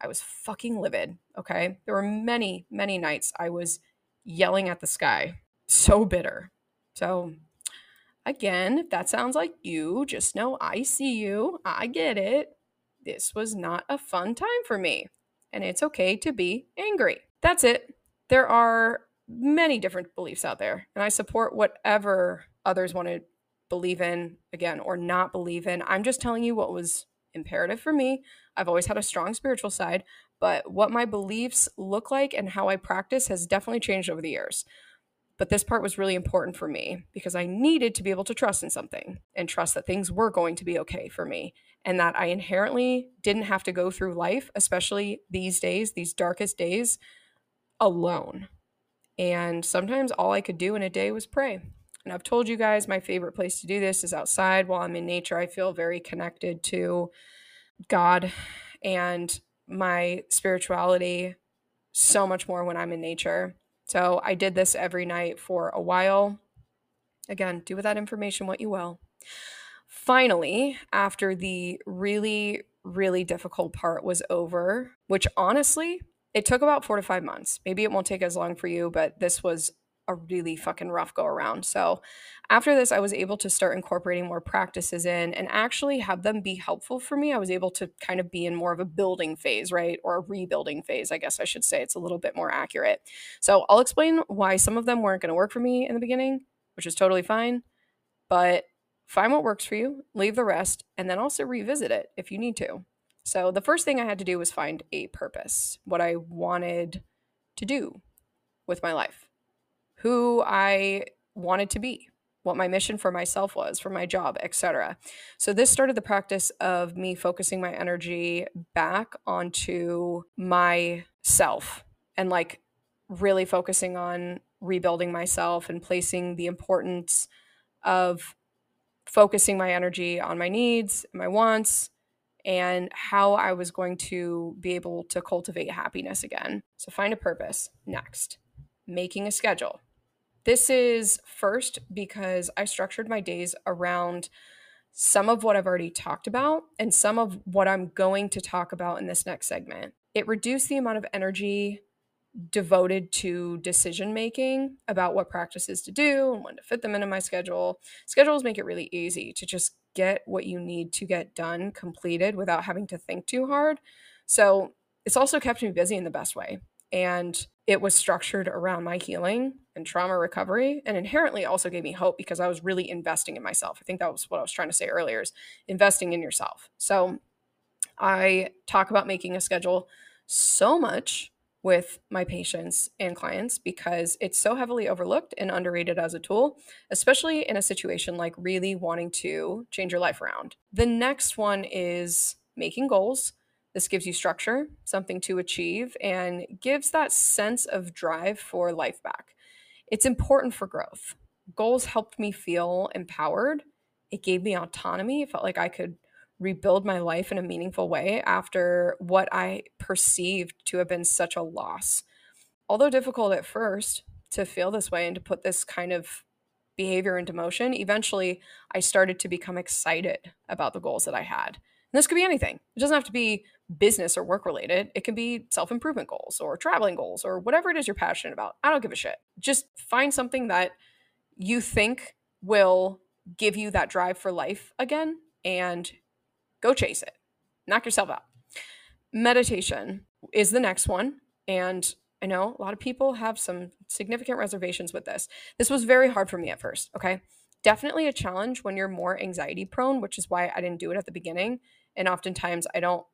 I 0.00 0.06
was 0.06 0.22
fucking 0.22 0.80
livid. 0.80 1.18
Okay. 1.38 1.78
There 1.84 1.94
were 1.94 2.02
many, 2.02 2.66
many 2.70 2.98
nights 2.98 3.32
I 3.38 3.48
was 3.48 3.80
yelling 4.24 4.68
at 4.68 4.80
the 4.80 4.86
sky, 4.86 5.40
so 5.66 6.04
bitter. 6.04 6.50
So, 6.94 7.34
again, 8.26 8.78
if 8.78 8.90
that 8.90 9.08
sounds 9.08 9.34
like 9.34 9.54
you, 9.62 10.04
just 10.06 10.34
know 10.34 10.56
I 10.60 10.82
see 10.82 11.18
you. 11.18 11.58
I 11.64 11.86
get 11.86 12.18
it. 12.18 12.53
This 13.04 13.34
was 13.34 13.54
not 13.54 13.84
a 13.88 13.98
fun 13.98 14.34
time 14.34 14.48
for 14.66 14.78
me. 14.78 15.08
And 15.52 15.62
it's 15.62 15.82
okay 15.82 16.16
to 16.16 16.32
be 16.32 16.66
angry. 16.78 17.18
That's 17.42 17.64
it. 17.64 17.94
There 18.28 18.48
are 18.48 19.00
many 19.28 19.78
different 19.78 20.14
beliefs 20.14 20.44
out 20.44 20.58
there, 20.58 20.88
and 20.94 21.02
I 21.02 21.08
support 21.08 21.54
whatever 21.54 22.44
others 22.64 22.92
want 22.94 23.08
to 23.08 23.22
believe 23.68 24.00
in 24.00 24.36
again 24.52 24.80
or 24.80 24.96
not 24.96 25.32
believe 25.32 25.66
in. 25.66 25.82
I'm 25.86 26.02
just 26.02 26.20
telling 26.20 26.44
you 26.44 26.54
what 26.54 26.72
was 26.72 27.06
imperative 27.32 27.80
for 27.80 27.92
me. 27.92 28.22
I've 28.56 28.68
always 28.68 28.86
had 28.86 28.98
a 28.98 29.02
strong 29.02 29.34
spiritual 29.34 29.70
side, 29.70 30.04
but 30.40 30.70
what 30.70 30.90
my 30.90 31.04
beliefs 31.04 31.68
look 31.76 32.10
like 32.10 32.34
and 32.34 32.50
how 32.50 32.68
I 32.68 32.76
practice 32.76 33.28
has 33.28 33.46
definitely 33.46 33.80
changed 33.80 34.10
over 34.10 34.20
the 34.20 34.30
years. 34.30 34.64
But 35.36 35.48
this 35.48 35.64
part 35.64 35.82
was 35.82 35.98
really 35.98 36.14
important 36.14 36.56
for 36.56 36.68
me 36.68 37.04
because 37.12 37.34
I 37.34 37.46
needed 37.46 37.94
to 37.96 38.02
be 38.02 38.10
able 38.10 38.24
to 38.24 38.34
trust 38.34 38.62
in 38.62 38.70
something 38.70 39.18
and 39.34 39.48
trust 39.48 39.74
that 39.74 39.86
things 39.86 40.10
were 40.12 40.30
going 40.30 40.54
to 40.56 40.64
be 40.64 40.78
okay 40.78 41.08
for 41.08 41.24
me 41.24 41.54
and 41.84 41.98
that 41.98 42.16
I 42.18 42.26
inherently 42.26 43.08
didn't 43.22 43.42
have 43.42 43.64
to 43.64 43.72
go 43.72 43.90
through 43.90 44.14
life, 44.14 44.50
especially 44.54 45.20
these 45.28 45.58
days, 45.58 45.92
these 45.92 46.14
darkest 46.14 46.56
days, 46.56 46.98
alone. 47.80 48.48
And 49.18 49.64
sometimes 49.64 50.12
all 50.12 50.32
I 50.32 50.40
could 50.40 50.58
do 50.58 50.76
in 50.76 50.82
a 50.82 50.90
day 50.90 51.10
was 51.10 51.26
pray. 51.26 51.60
And 52.04 52.12
I've 52.12 52.22
told 52.22 52.48
you 52.48 52.56
guys 52.56 52.86
my 52.86 53.00
favorite 53.00 53.32
place 53.32 53.60
to 53.60 53.66
do 53.66 53.80
this 53.80 54.04
is 54.04 54.12
outside 54.12 54.68
while 54.68 54.82
I'm 54.82 54.96
in 54.96 55.06
nature. 55.06 55.38
I 55.38 55.46
feel 55.46 55.72
very 55.72 56.00
connected 56.00 56.62
to 56.64 57.10
God 57.88 58.30
and 58.82 59.40
my 59.66 60.22
spirituality 60.30 61.34
so 61.92 62.26
much 62.26 62.46
more 62.46 62.64
when 62.64 62.76
I'm 62.76 62.92
in 62.92 63.00
nature. 63.00 63.56
So 63.84 64.20
I 64.24 64.34
did 64.34 64.54
this 64.54 64.74
every 64.74 65.06
night 65.06 65.38
for 65.38 65.70
a 65.70 65.80
while. 65.80 66.38
Again, 67.28 67.62
do 67.64 67.76
with 67.76 67.84
that 67.84 67.96
information 67.96 68.46
what 68.46 68.60
you 68.60 68.70
will. 68.70 69.00
Finally, 69.86 70.78
after 70.92 71.34
the 71.34 71.80
really, 71.86 72.62
really 72.82 73.24
difficult 73.24 73.72
part 73.72 74.04
was 74.04 74.22
over, 74.28 74.92
which 75.06 75.26
honestly, 75.36 76.00
it 76.34 76.44
took 76.44 76.62
about 76.62 76.84
four 76.84 76.96
to 76.96 77.02
five 77.02 77.22
months. 77.22 77.60
Maybe 77.64 77.84
it 77.84 77.92
won't 77.92 78.06
take 78.06 78.22
as 78.22 78.36
long 78.36 78.56
for 78.56 78.66
you, 78.66 78.90
but 78.90 79.20
this 79.20 79.42
was 79.42 79.70
a 80.06 80.14
really 80.14 80.56
fucking 80.56 80.90
rough 80.90 81.14
go 81.14 81.24
around. 81.24 81.64
So 81.64 82.02
after 82.50 82.74
this, 82.74 82.92
I 82.92 82.98
was 82.98 83.12
able 83.12 83.36
to 83.38 83.48
start 83.48 83.76
incorporating 83.76 84.26
more 84.26 84.40
practices 84.40 85.06
in 85.06 85.32
and 85.32 85.48
actually 85.50 86.00
have 86.00 86.22
them 86.22 86.40
be 86.40 86.56
helpful 86.56 87.00
for 87.00 87.16
me. 87.16 87.32
I 87.32 87.38
was 87.38 87.50
able 87.50 87.70
to 87.72 87.90
kind 88.00 88.20
of 88.20 88.30
be 88.30 88.44
in 88.44 88.54
more 88.54 88.72
of 88.72 88.80
a 88.80 88.84
building 88.84 89.34
phase, 89.36 89.72
right? 89.72 89.98
Or 90.04 90.16
a 90.16 90.20
rebuilding 90.20 90.82
phase, 90.82 91.10
I 91.10 91.18
guess 91.18 91.40
I 91.40 91.44
should 91.44 91.64
say. 91.64 91.82
It's 91.82 91.94
a 91.94 92.00
little 92.00 92.18
bit 92.18 92.36
more 92.36 92.52
accurate. 92.52 93.00
So 93.40 93.64
I'll 93.68 93.80
explain 93.80 94.20
why 94.28 94.56
some 94.56 94.76
of 94.76 94.86
them 94.86 95.00
weren't 95.00 95.22
going 95.22 95.28
to 95.28 95.34
work 95.34 95.52
for 95.52 95.60
me 95.60 95.88
in 95.88 95.94
the 95.94 96.00
beginning, 96.00 96.40
which 96.76 96.86
is 96.86 96.94
totally 96.94 97.22
fine. 97.22 97.62
But 98.28 98.64
find 99.06 99.32
what 99.32 99.44
works 99.44 99.64
for 99.64 99.74
you, 99.74 100.04
leave 100.14 100.36
the 100.36 100.44
rest, 100.44 100.84
and 100.98 101.08
then 101.08 101.18
also 101.18 101.44
revisit 101.44 101.90
it 101.90 102.08
if 102.16 102.30
you 102.30 102.38
need 102.38 102.56
to. 102.56 102.84
So 103.24 103.50
the 103.50 103.62
first 103.62 103.86
thing 103.86 104.00
I 104.00 104.04
had 104.04 104.18
to 104.18 104.24
do 104.24 104.38
was 104.38 104.52
find 104.52 104.82
a 104.92 105.06
purpose, 105.08 105.78
what 105.84 106.02
I 106.02 106.16
wanted 106.16 107.02
to 107.56 107.64
do 107.64 108.02
with 108.66 108.82
my 108.82 108.92
life, 108.92 109.23
who 110.04 110.42
I 110.46 111.04
wanted 111.34 111.70
to 111.70 111.78
be, 111.78 112.08
what 112.42 112.58
my 112.58 112.68
mission 112.68 112.98
for 112.98 113.10
myself 113.10 113.56
was, 113.56 113.80
for 113.80 113.88
my 113.88 114.04
job, 114.04 114.36
etc. 114.40 114.98
So 115.38 115.54
this 115.54 115.70
started 115.70 115.96
the 115.96 116.02
practice 116.02 116.50
of 116.60 116.94
me 116.94 117.14
focusing 117.14 117.58
my 117.58 117.72
energy 117.72 118.46
back 118.74 119.14
onto 119.26 120.24
myself 120.36 121.84
and 122.18 122.28
like 122.28 122.60
really 123.08 123.46
focusing 123.46 123.96
on 123.96 124.40
rebuilding 124.60 125.10
myself 125.10 125.70
and 125.70 125.80
placing 125.82 126.36
the 126.36 126.46
importance 126.46 127.26
of 127.82 128.36
focusing 129.06 129.56
my 129.56 129.72
energy 129.72 130.20
on 130.20 130.36
my 130.36 130.50
needs, 130.50 131.06
my 131.14 131.28
wants, 131.28 131.88
and 132.44 132.90
how 132.92 133.32
I 133.32 133.54
was 133.54 133.70
going 133.70 133.96
to 133.96 134.54
be 134.60 134.74
able 134.74 135.04
to 135.04 135.22
cultivate 135.22 135.70
happiness 135.70 136.22
again. 136.22 136.62
So, 136.76 136.90
find 136.90 137.14
a 137.14 137.16
purpose. 137.16 137.70
Next, 137.86 138.36
making 138.86 139.26
a 139.26 139.30
schedule. 139.30 139.80
This 140.44 140.68
is 140.68 141.20
first 141.24 141.78
because 141.92 142.50
I 142.56 142.66
structured 142.66 143.08
my 143.08 143.20
days 143.20 143.54
around 143.66 144.28
some 144.92 145.28
of 145.28 145.42
what 145.42 145.56
I've 145.56 145.66
already 145.66 145.90
talked 145.90 146.26
about 146.26 146.64
and 146.78 146.92
some 146.92 147.18
of 147.18 147.38
what 147.44 147.66
I'm 147.66 147.88
going 147.88 148.28
to 148.30 148.40
talk 148.40 148.72
about 148.72 149.00
in 149.00 149.06
this 149.06 149.26
next 149.26 149.48
segment. 149.48 149.94
It 150.14 150.28
reduced 150.28 150.68
the 150.68 150.76
amount 150.76 150.98
of 150.98 151.06
energy 151.12 151.80
devoted 152.50 153.12
to 153.12 153.58
decision 153.58 154.12
making 154.12 154.76
about 154.86 155.14
what 155.14 155.30
practices 155.30 155.82
to 155.82 155.92
do 155.92 156.34
and 156.34 156.44
when 156.44 156.56
to 156.56 156.62
fit 156.62 156.82
them 156.82 156.94
into 156.94 157.06
my 157.06 157.20
schedule. 157.20 157.80
Schedules 158.06 158.44
make 158.44 158.58
it 158.58 158.64
really 158.64 158.88
easy 158.92 159.32
to 159.32 159.46
just 159.46 159.76
get 159.94 160.22
what 160.26 160.44
you 160.44 160.60
need 160.60 160.92
to 160.92 161.06
get 161.06 161.34
done 161.34 161.70
completed 161.70 162.34
without 162.34 162.64
having 162.64 162.86
to 162.88 162.98
think 162.98 163.26
too 163.26 163.46
hard. 163.46 163.80
So 164.26 164.72
it's 165.04 165.16
also 165.16 165.40
kept 165.40 165.62
me 165.62 165.70
busy 165.70 165.96
in 165.96 166.04
the 166.04 166.10
best 166.10 166.36
way. 166.36 166.58
And 166.92 167.46
it 167.66 167.80
was 167.80 167.94
structured 167.94 168.48
around 168.48 168.84
my 168.84 168.98
healing 168.98 169.54
and 169.76 169.86
trauma 169.86 170.16
recovery 170.18 170.82
and 170.86 170.96
inherently 170.96 171.44
also 171.44 171.70
gave 171.70 171.84
me 171.84 171.92
hope 171.92 172.16
because 172.16 172.40
I 172.40 172.48
was 172.48 172.64
really 172.64 172.88
investing 172.88 173.36
in 173.36 173.42
myself. 173.42 173.78
I 173.80 173.84
think 173.84 174.00
that 174.00 174.12
was 174.12 174.30
what 174.30 174.38
I 174.38 174.42
was 174.42 174.52
trying 174.52 174.68
to 174.68 174.74
say 174.74 174.86
earlier 174.86 175.20
is 175.20 175.32
investing 175.68 176.12
in 176.12 176.22
yourself. 176.22 176.70
So 176.78 177.18
I 177.98 178.50
talk 178.66 178.90
about 178.90 179.06
making 179.06 179.36
a 179.36 179.40
schedule 179.40 179.88
so 180.26 180.78
much 180.78 181.32
with 181.62 181.98
my 182.10 182.24
patients 182.24 182.90
and 183.00 183.16
clients 183.16 183.58
because 183.58 184.18
it's 184.20 184.38
so 184.38 184.54
heavily 184.54 184.86
overlooked 184.86 185.34
and 185.38 185.50
underrated 185.50 185.98
as 185.98 186.12
a 186.12 186.18
tool, 186.18 186.58
especially 186.90 187.48
in 187.48 187.56
a 187.56 187.62
situation 187.62 188.16
like 188.16 188.34
really 188.36 188.74
wanting 188.76 189.10
to 189.10 189.66
change 189.70 189.90
your 189.90 190.00
life 190.00 190.20
around. 190.20 190.56
The 190.72 190.86
next 190.86 191.38
one 191.38 191.64
is 191.64 192.36
making 192.54 192.88
goals. 192.88 193.32
This 193.72 193.88
gives 193.88 194.06
you 194.06 194.12
structure, 194.12 194.66
something 194.84 195.20
to 195.22 195.38
achieve, 195.38 195.96
and 196.02 196.46
gives 196.60 196.90
that 196.90 197.12
sense 197.12 197.64
of 197.64 197.94
drive 197.94 198.38
for 198.38 198.72
life 198.72 199.02
back. 199.02 199.33
It's 199.90 200.06
important 200.06 200.54
for 200.54 200.66
growth. 200.66 201.14
Goals 201.54 201.86
helped 201.86 202.18
me 202.18 202.32
feel 202.32 202.90
empowered. 202.94 203.62
It 204.10 204.22
gave 204.22 204.42
me 204.42 204.56
autonomy. 204.56 205.22
It 205.22 205.30
felt 205.30 205.44
like 205.44 205.58
I 205.58 205.68
could 205.68 205.96
rebuild 206.40 206.84
my 206.84 206.98
life 206.98 207.30
in 207.30 207.38
a 207.38 207.42
meaningful 207.42 207.88
way 207.88 208.22
after 208.22 208.96
what 208.98 209.28
I 209.32 209.62
perceived 209.78 210.54
to 210.66 210.78
have 210.78 210.88
been 210.88 211.04
such 211.04 211.36
a 211.36 211.42
loss. 211.42 212.02
Although 212.68 212.90
difficult 212.90 213.32
at 213.32 213.46
first 213.46 214.02
to 214.32 214.44
feel 214.44 214.70
this 214.70 214.90
way 214.90 215.06
and 215.06 215.14
to 215.14 215.20
put 215.20 215.42
this 215.42 215.64
kind 215.64 215.92
of 215.92 216.24
behavior 216.76 217.18
into 217.18 217.32
motion, 217.32 217.72
eventually 217.74 218.40
I 218.74 218.80
started 218.80 219.18
to 219.20 219.28
become 219.28 219.56
excited 219.56 220.32
about 220.48 220.72
the 220.72 220.80
goals 220.80 221.04
that 221.04 221.14
I 221.14 221.22
had. 221.22 221.58
And 221.94 221.98
this 221.98 222.06
could 222.06 222.16
be 222.16 222.24
anything. 222.24 222.58
It 222.76 222.80
doesn't 222.80 222.94
have 222.94 223.04
to 223.04 223.12
be 223.12 223.44
business 223.78 224.18
or 224.18 224.24
work 224.24 224.44
related. 224.44 224.90
It 224.94 225.04
can 225.04 225.14
be 225.14 225.46
self 225.50 225.70
improvement 225.70 226.08
goals 226.08 226.40
or 226.40 226.56
traveling 226.56 226.96
goals 226.96 227.24
or 227.24 227.38
whatever 227.38 227.70
it 227.70 227.76
is 227.76 227.86
you're 227.86 227.94
passionate 227.94 228.34
about. 228.34 228.56
I 228.62 228.70
don't 228.70 228.82
give 228.82 228.92
a 228.92 228.96
shit. 228.96 229.16
Just 229.38 229.66
find 229.78 230.12
something 230.12 230.48
that 230.48 230.72
you 231.36 231.62
think 231.62 232.16
will 232.42 233.00
give 233.38 233.56
you 233.56 233.70
that 233.70 233.88
drive 233.88 234.18
for 234.18 234.30
life 234.30 234.74
again 234.78 235.16
and 235.44 235.90
Go 236.64 236.72
chase 236.72 237.02
it. 237.02 237.12
Knock 237.66 237.84
yourself 237.84 238.08
out. 238.08 238.22
Meditation 239.12 240.06
is 240.32 240.50
the 240.50 240.58
next 240.58 240.88
one. 240.88 241.16
And 241.46 241.94
I 242.22 242.26
know 242.26 242.56
a 242.58 242.62
lot 242.62 242.72
of 242.72 242.80
people 242.80 243.14
have 243.14 243.38
some 243.38 243.72
significant 243.86 244.38
reservations 244.38 244.94
with 244.94 245.04
this. 245.04 245.28
This 245.58 245.68
was 245.68 245.84
very 245.84 246.08
hard 246.08 246.30
for 246.30 246.38
me 246.38 246.48
at 246.48 246.62
first. 246.62 246.88
Okay. 246.96 247.20
Definitely 247.62 248.08
a 248.08 248.14
challenge 248.14 248.64
when 248.64 248.78
you're 248.78 248.88
more 248.88 249.20
anxiety 249.20 249.66
prone, 249.66 250.00
which 250.00 250.16
is 250.16 250.30
why 250.30 250.50
I 250.56 250.62
didn't 250.62 250.80
do 250.80 250.90
it 250.90 250.96
at 250.96 251.04
the 251.04 251.12
beginning. 251.12 251.60
And 251.96 252.08
oftentimes 252.08 252.66
I 252.74 252.80
don't, 252.80 253.04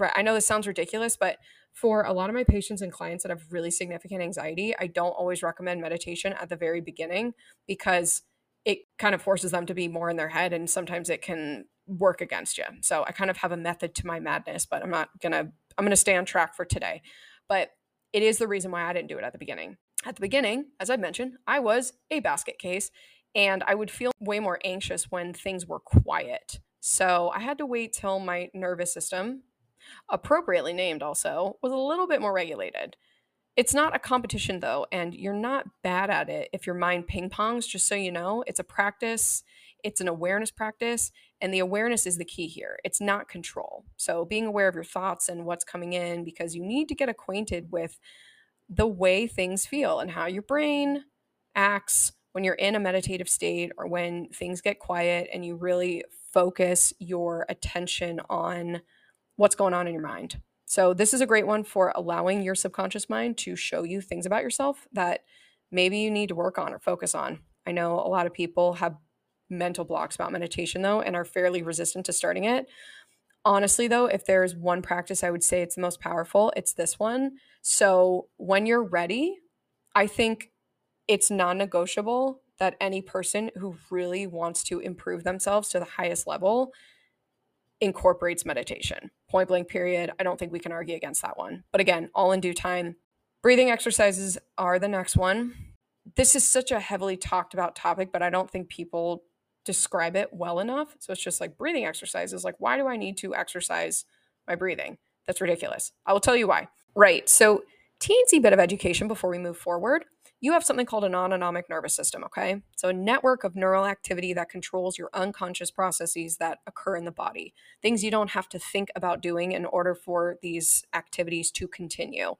I 0.00 0.22
know 0.22 0.34
this 0.34 0.46
sounds 0.46 0.66
ridiculous, 0.66 1.16
but 1.16 1.38
for 1.72 2.02
a 2.02 2.12
lot 2.12 2.28
of 2.28 2.34
my 2.34 2.44
patients 2.44 2.82
and 2.82 2.92
clients 2.92 3.22
that 3.22 3.30
have 3.30 3.42
really 3.50 3.70
significant 3.70 4.22
anxiety, 4.22 4.74
I 4.78 4.88
don't 4.88 5.10
always 5.10 5.42
recommend 5.42 5.80
meditation 5.80 6.32
at 6.32 6.48
the 6.48 6.56
very 6.56 6.80
beginning 6.80 7.34
because 7.66 8.22
it 8.64 8.80
kind 8.98 9.14
of 9.14 9.22
forces 9.22 9.52
them 9.52 9.66
to 9.66 9.74
be 9.74 9.88
more 9.88 10.10
in 10.10 10.16
their 10.16 10.28
head 10.28 10.52
and 10.52 10.68
sometimes 10.68 11.08
it 11.08 11.22
can 11.22 11.64
work 11.86 12.20
against 12.20 12.58
you. 12.58 12.64
So 12.82 13.04
I 13.06 13.12
kind 13.12 13.30
of 13.30 13.38
have 13.38 13.52
a 13.52 13.56
method 13.56 13.94
to 13.96 14.06
my 14.06 14.20
madness, 14.20 14.66
but 14.66 14.82
I'm 14.82 14.90
not 14.90 15.08
going 15.20 15.32
to 15.32 15.50
I'm 15.78 15.84
going 15.84 15.90
to 15.90 15.96
stay 15.96 16.16
on 16.16 16.24
track 16.24 16.56
for 16.56 16.64
today. 16.64 17.02
But 17.48 17.70
it 18.12 18.22
is 18.22 18.38
the 18.38 18.48
reason 18.48 18.70
why 18.70 18.84
I 18.84 18.92
didn't 18.92 19.08
do 19.08 19.18
it 19.18 19.24
at 19.24 19.32
the 19.32 19.38
beginning. 19.38 19.76
At 20.04 20.16
the 20.16 20.20
beginning, 20.20 20.66
as 20.80 20.90
I 20.90 20.96
mentioned, 20.96 21.34
I 21.46 21.60
was 21.60 21.92
a 22.10 22.20
basket 22.20 22.58
case 22.58 22.90
and 23.34 23.62
I 23.66 23.74
would 23.74 23.90
feel 23.90 24.12
way 24.20 24.40
more 24.40 24.58
anxious 24.64 25.10
when 25.10 25.32
things 25.32 25.66
were 25.66 25.80
quiet. 25.80 26.60
So 26.80 27.30
I 27.34 27.40
had 27.40 27.58
to 27.58 27.66
wait 27.66 27.92
till 27.92 28.18
my 28.18 28.50
nervous 28.54 28.92
system, 28.92 29.42
appropriately 30.10 30.72
named 30.72 31.02
also, 31.02 31.58
was 31.62 31.72
a 31.72 31.76
little 31.76 32.06
bit 32.06 32.20
more 32.20 32.32
regulated. 32.32 32.96
It's 33.56 33.74
not 33.74 33.96
a 33.96 33.98
competition 33.98 34.60
though, 34.60 34.86
and 34.92 35.12
you're 35.14 35.34
not 35.34 35.66
bad 35.82 36.10
at 36.10 36.28
it 36.28 36.48
if 36.52 36.64
your 36.64 36.76
mind 36.76 37.08
ping 37.08 37.28
pongs, 37.28 37.66
just 37.66 37.88
so 37.88 37.96
you 37.96 38.12
know. 38.12 38.44
It's 38.46 38.60
a 38.60 38.64
practice, 38.64 39.42
it's 39.82 40.00
an 40.00 40.06
awareness 40.06 40.52
practice, 40.52 41.10
and 41.40 41.52
the 41.52 41.58
awareness 41.58 42.06
is 42.06 42.18
the 42.18 42.24
key 42.24 42.46
here. 42.46 42.78
It's 42.84 43.00
not 43.00 43.28
control. 43.28 43.84
So 43.96 44.24
being 44.24 44.46
aware 44.46 44.68
of 44.68 44.76
your 44.76 44.84
thoughts 44.84 45.28
and 45.28 45.44
what's 45.44 45.64
coming 45.64 45.92
in 45.92 46.22
because 46.22 46.54
you 46.54 46.64
need 46.64 46.88
to 46.88 46.94
get 46.94 47.08
acquainted 47.08 47.72
with 47.72 47.98
the 48.68 48.86
way 48.86 49.26
things 49.26 49.66
feel 49.66 49.98
and 49.98 50.12
how 50.12 50.26
your 50.26 50.42
brain 50.42 51.04
acts 51.56 52.12
when 52.32 52.44
you're 52.44 52.54
in 52.54 52.76
a 52.76 52.80
meditative 52.80 53.28
state 53.28 53.72
or 53.76 53.88
when 53.88 54.28
things 54.28 54.60
get 54.60 54.78
quiet 54.78 55.28
and 55.32 55.44
you 55.44 55.56
really 55.56 56.04
focus 56.32 56.92
your 56.98 57.46
attention 57.48 58.20
on 58.28 58.82
what's 59.36 59.54
going 59.54 59.74
on 59.74 59.86
in 59.86 59.94
your 59.94 60.02
mind. 60.02 60.40
So, 60.66 60.92
this 60.92 61.14
is 61.14 61.22
a 61.22 61.26
great 61.26 61.46
one 61.46 61.64
for 61.64 61.92
allowing 61.94 62.42
your 62.42 62.54
subconscious 62.54 63.08
mind 63.08 63.38
to 63.38 63.56
show 63.56 63.84
you 63.84 64.02
things 64.02 64.26
about 64.26 64.42
yourself 64.42 64.86
that 64.92 65.20
maybe 65.70 65.98
you 65.98 66.10
need 66.10 66.28
to 66.28 66.34
work 66.34 66.58
on 66.58 66.74
or 66.74 66.78
focus 66.78 67.14
on. 67.14 67.40
I 67.66 67.72
know 67.72 67.94
a 67.94 68.08
lot 68.08 68.26
of 68.26 68.34
people 68.34 68.74
have 68.74 68.96
mental 69.48 69.84
blocks 69.84 70.14
about 70.14 70.32
meditation, 70.32 70.82
though, 70.82 71.00
and 71.00 71.16
are 71.16 71.24
fairly 71.24 71.62
resistant 71.62 72.04
to 72.06 72.12
starting 72.12 72.44
it. 72.44 72.66
Honestly, 73.44 73.88
though, 73.88 74.06
if 74.06 74.26
there's 74.26 74.54
one 74.54 74.82
practice 74.82 75.24
I 75.24 75.30
would 75.30 75.42
say 75.42 75.62
it's 75.62 75.76
the 75.76 75.80
most 75.80 76.00
powerful, 76.00 76.52
it's 76.54 76.74
this 76.74 76.98
one. 76.98 77.38
So, 77.62 78.28
when 78.36 78.66
you're 78.66 78.84
ready, 78.84 79.38
I 79.94 80.06
think 80.06 80.50
it's 81.06 81.30
non 81.30 81.56
negotiable 81.56 82.42
that 82.58 82.76
any 82.80 83.02
person 83.02 83.50
who 83.56 83.76
really 83.90 84.26
wants 84.26 84.62
to 84.64 84.80
improve 84.80 85.24
themselves 85.24 85.68
to 85.70 85.78
the 85.78 85.84
highest 85.84 86.26
level 86.26 86.72
incorporates 87.80 88.44
meditation. 88.44 89.10
Point 89.30 89.48
blank, 89.48 89.68
period. 89.68 90.12
I 90.18 90.22
don't 90.22 90.38
think 90.38 90.52
we 90.52 90.58
can 90.58 90.72
argue 90.72 90.96
against 90.96 91.22
that 91.22 91.38
one. 91.38 91.64
But 91.70 91.80
again, 91.80 92.10
all 92.14 92.32
in 92.32 92.40
due 92.40 92.54
time. 92.54 92.96
Breathing 93.42 93.70
exercises 93.70 94.36
are 94.56 94.78
the 94.78 94.88
next 94.88 95.16
one. 95.16 95.54
This 96.16 96.34
is 96.34 96.42
such 96.42 96.72
a 96.72 96.80
heavily 96.80 97.16
talked 97.16 97.54
about 97.54 97.76
topic, 97.76 98.10
but 98.12 98.22
I 98.22 98.30
don't 98.30 98.50
think 98.50 98.68
people 98.68 99.22
describe 99.64 100.16
it 100.16 100.30
well 100.32 100.58
enough. 100.58 100.96
So 100.98 101.12
it's 101.12 101.22
just 101.22 101.40
like 101.40 101.56
breathing 101.56 101.84
exercises. 101.84 102.42
Like, 102.42 102.56
why 102.58 102.78
do 102.78 102.88
I 102.88 102.96
need 102.96 103.16
to 103.18 103.34
exercise 103.34 104.04
my 104.48 104.56
breathing? 104.56 104.98
That's 105.26 105.40
ridiculous. 105.40 105.92
I 106.06 106.12
will 106.12 106.20
tell 106.20 106.34
you 106.34 106.48
why. 106.48 106.68
Right. 106.96 107.28
So, 107.28 107.62
teensy 108.00 108.40
bit 108.40 108.52
of 108.52 108.58
education 108.58 109.08
before 109.08 109.28
we 109.28 109.38
move 109.38 109.58
forward. 109.58 110.04
You 110.40 110.52
have 110.52 110.64
something 110.64 110.86
called 110.86 111.04
an 111.04 111.14
autonomic 111.14 111.68
nervous 111.68 111.94
system, 111.94 112.22
okay? 112.24 112.62
So, 112.76 112.88
a 112.88 112.92
network 112.92 113.44
of 113.44 113.56
neural 113.56 113.86
activity 113.86 114.32
that 114.34 114.48
controls 114.48 114.96
your 114.96 115.10
unconscious 115.12 115.70
processes 115.70 116.36
that 116.36 116.58
occur 116.66 116.96
in 116.96 117.04
the 117.04 117.10
body, 117.10 117.54
things 117.82 118.04
you 118.04 118.10
don't 118.10 118.30
have 118.30 118.48
to 118.50 118.58
think 118.58 118.90
about 118.94 119.22
doing 119.22 119.52
in 119.52 119.64
order 119.66 119.94
for 119.94 120.36
these 120.42 120.84
activities 120.94 121.50
to 121.52 121.66
continue. 121.66 122.34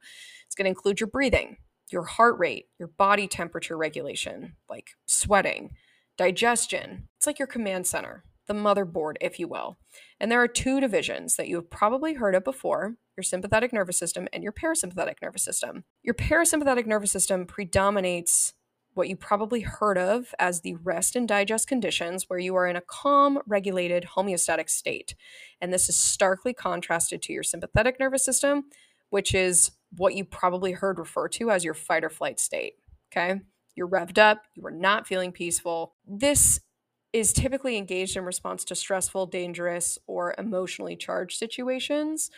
It's 0.45 0.55
going 0.55 0.65
to 0.65 0.69
include 0.69 0.99
your 0.99 1.07
breathing, 1.07 1.57
your 1.91 2.03
heart 2.03 2.39
rate, 2.39 2.67
your 2.77 2.87
body 2.87 3.27
temperature 3.27 3.77
regulation, 3.77 4.55
like 4.69 4.91
sweating, 5.05 5.71
digestion. 6.17 7.09
It's 7.17 7.27
like 7.27 7.39
your 7.39 7.47
command 7.47 7.85
center, 7.85 8.23
the 8.49 8.53
motherboard, 8.53 9.13
if 9.21 9.39
you 9.39 9.47
will. 9.47 9.77
And 10.19 10.29
there 10.29 10.43
are 10.43 10.47
two 10.49 10.81
divisions 10.81 11.37
that 11.37 11.47
you 11.47 11.55
have 11.55 11.69
probably 11.69 12.15
heard 12.15 12.35
of 12.35 12.43
before 12.43 12.95
your 13.15 13.23
sympathetic 13.23 13.71
nervous 13.71 13.97
system 13.97 14.27
and 14.33 14.43
your 14.43 14.51
parasympathetic 14.51 15.15
nervous 15.21 15.43
system. 15.43 15.85
Your 16.03 16.15
parasympathetic 16.15 16.85
nervous 16.85 17.11
system 17.11 17.45
predominates 17.45 18.53
what 18.95 19.07
you 19.07 19.15
probably 19.15 19.61
heard 19.61 19.97
of 19.97 20.33
as 20.39 20.59
the 20.59 20.75
rest 20.75 21.15
and 21.15 21.27
digest 21.27 21.67
conditions, 21.67 22.25
where 22.27 22.39
you 22.39 22.55
are 22.55 22.67
in 22.67 22.75
a 22.75 22.81
calm, 22.81 23.39
regulated, 23.47 24.09
homeostatic 24.17 24.69
state. 24.69 25.15
And 25.61 25.71
this 25.71 25.87
is 25.87 25.97
starkly 25.97 26.53
contrasted 26.53 27.21
to 27.21 27.33
your 27.33 27.43
sympathetic 27.43 27.99
nervous 27.99 28.25
system, 28.25 28.65
which 29.09 29.33
is 29.33 29.71
what 29.95 30.15
you 30.15 30.25
probably 30.25 30.73
heard 30.73 30.99
referred 30.99 31.31
to 31.33 31.49
as 31.49 31.63
your 31.63 31.73
fight 31.73 32.03
or 32.03 32.09
flight 32.09 32.39
state. 32.39 32.73
Okay. 33.11 33.39
You're 33.75 33.87
revved 33.87 34.17
up, 34.17 34.41
you 34.55 34.65
are 34.65 34.71
not 34.71 35.07
feeling 35.07 35.31
peaceful. 35.31 35.93
This 36.05 36.59
is 37.13 37.33
typically 37.33 37.77
engaged 37.77 38.15
in 38.15 38.25
response 38.25 38.63
to 38.65 38.75
stressful, 38.75 39.27
dangerous, 39.27 39.97
or 40.07 40.35
emotionally 40.37 40.95
charged 40.95 41.37
situations. 41.37 42.29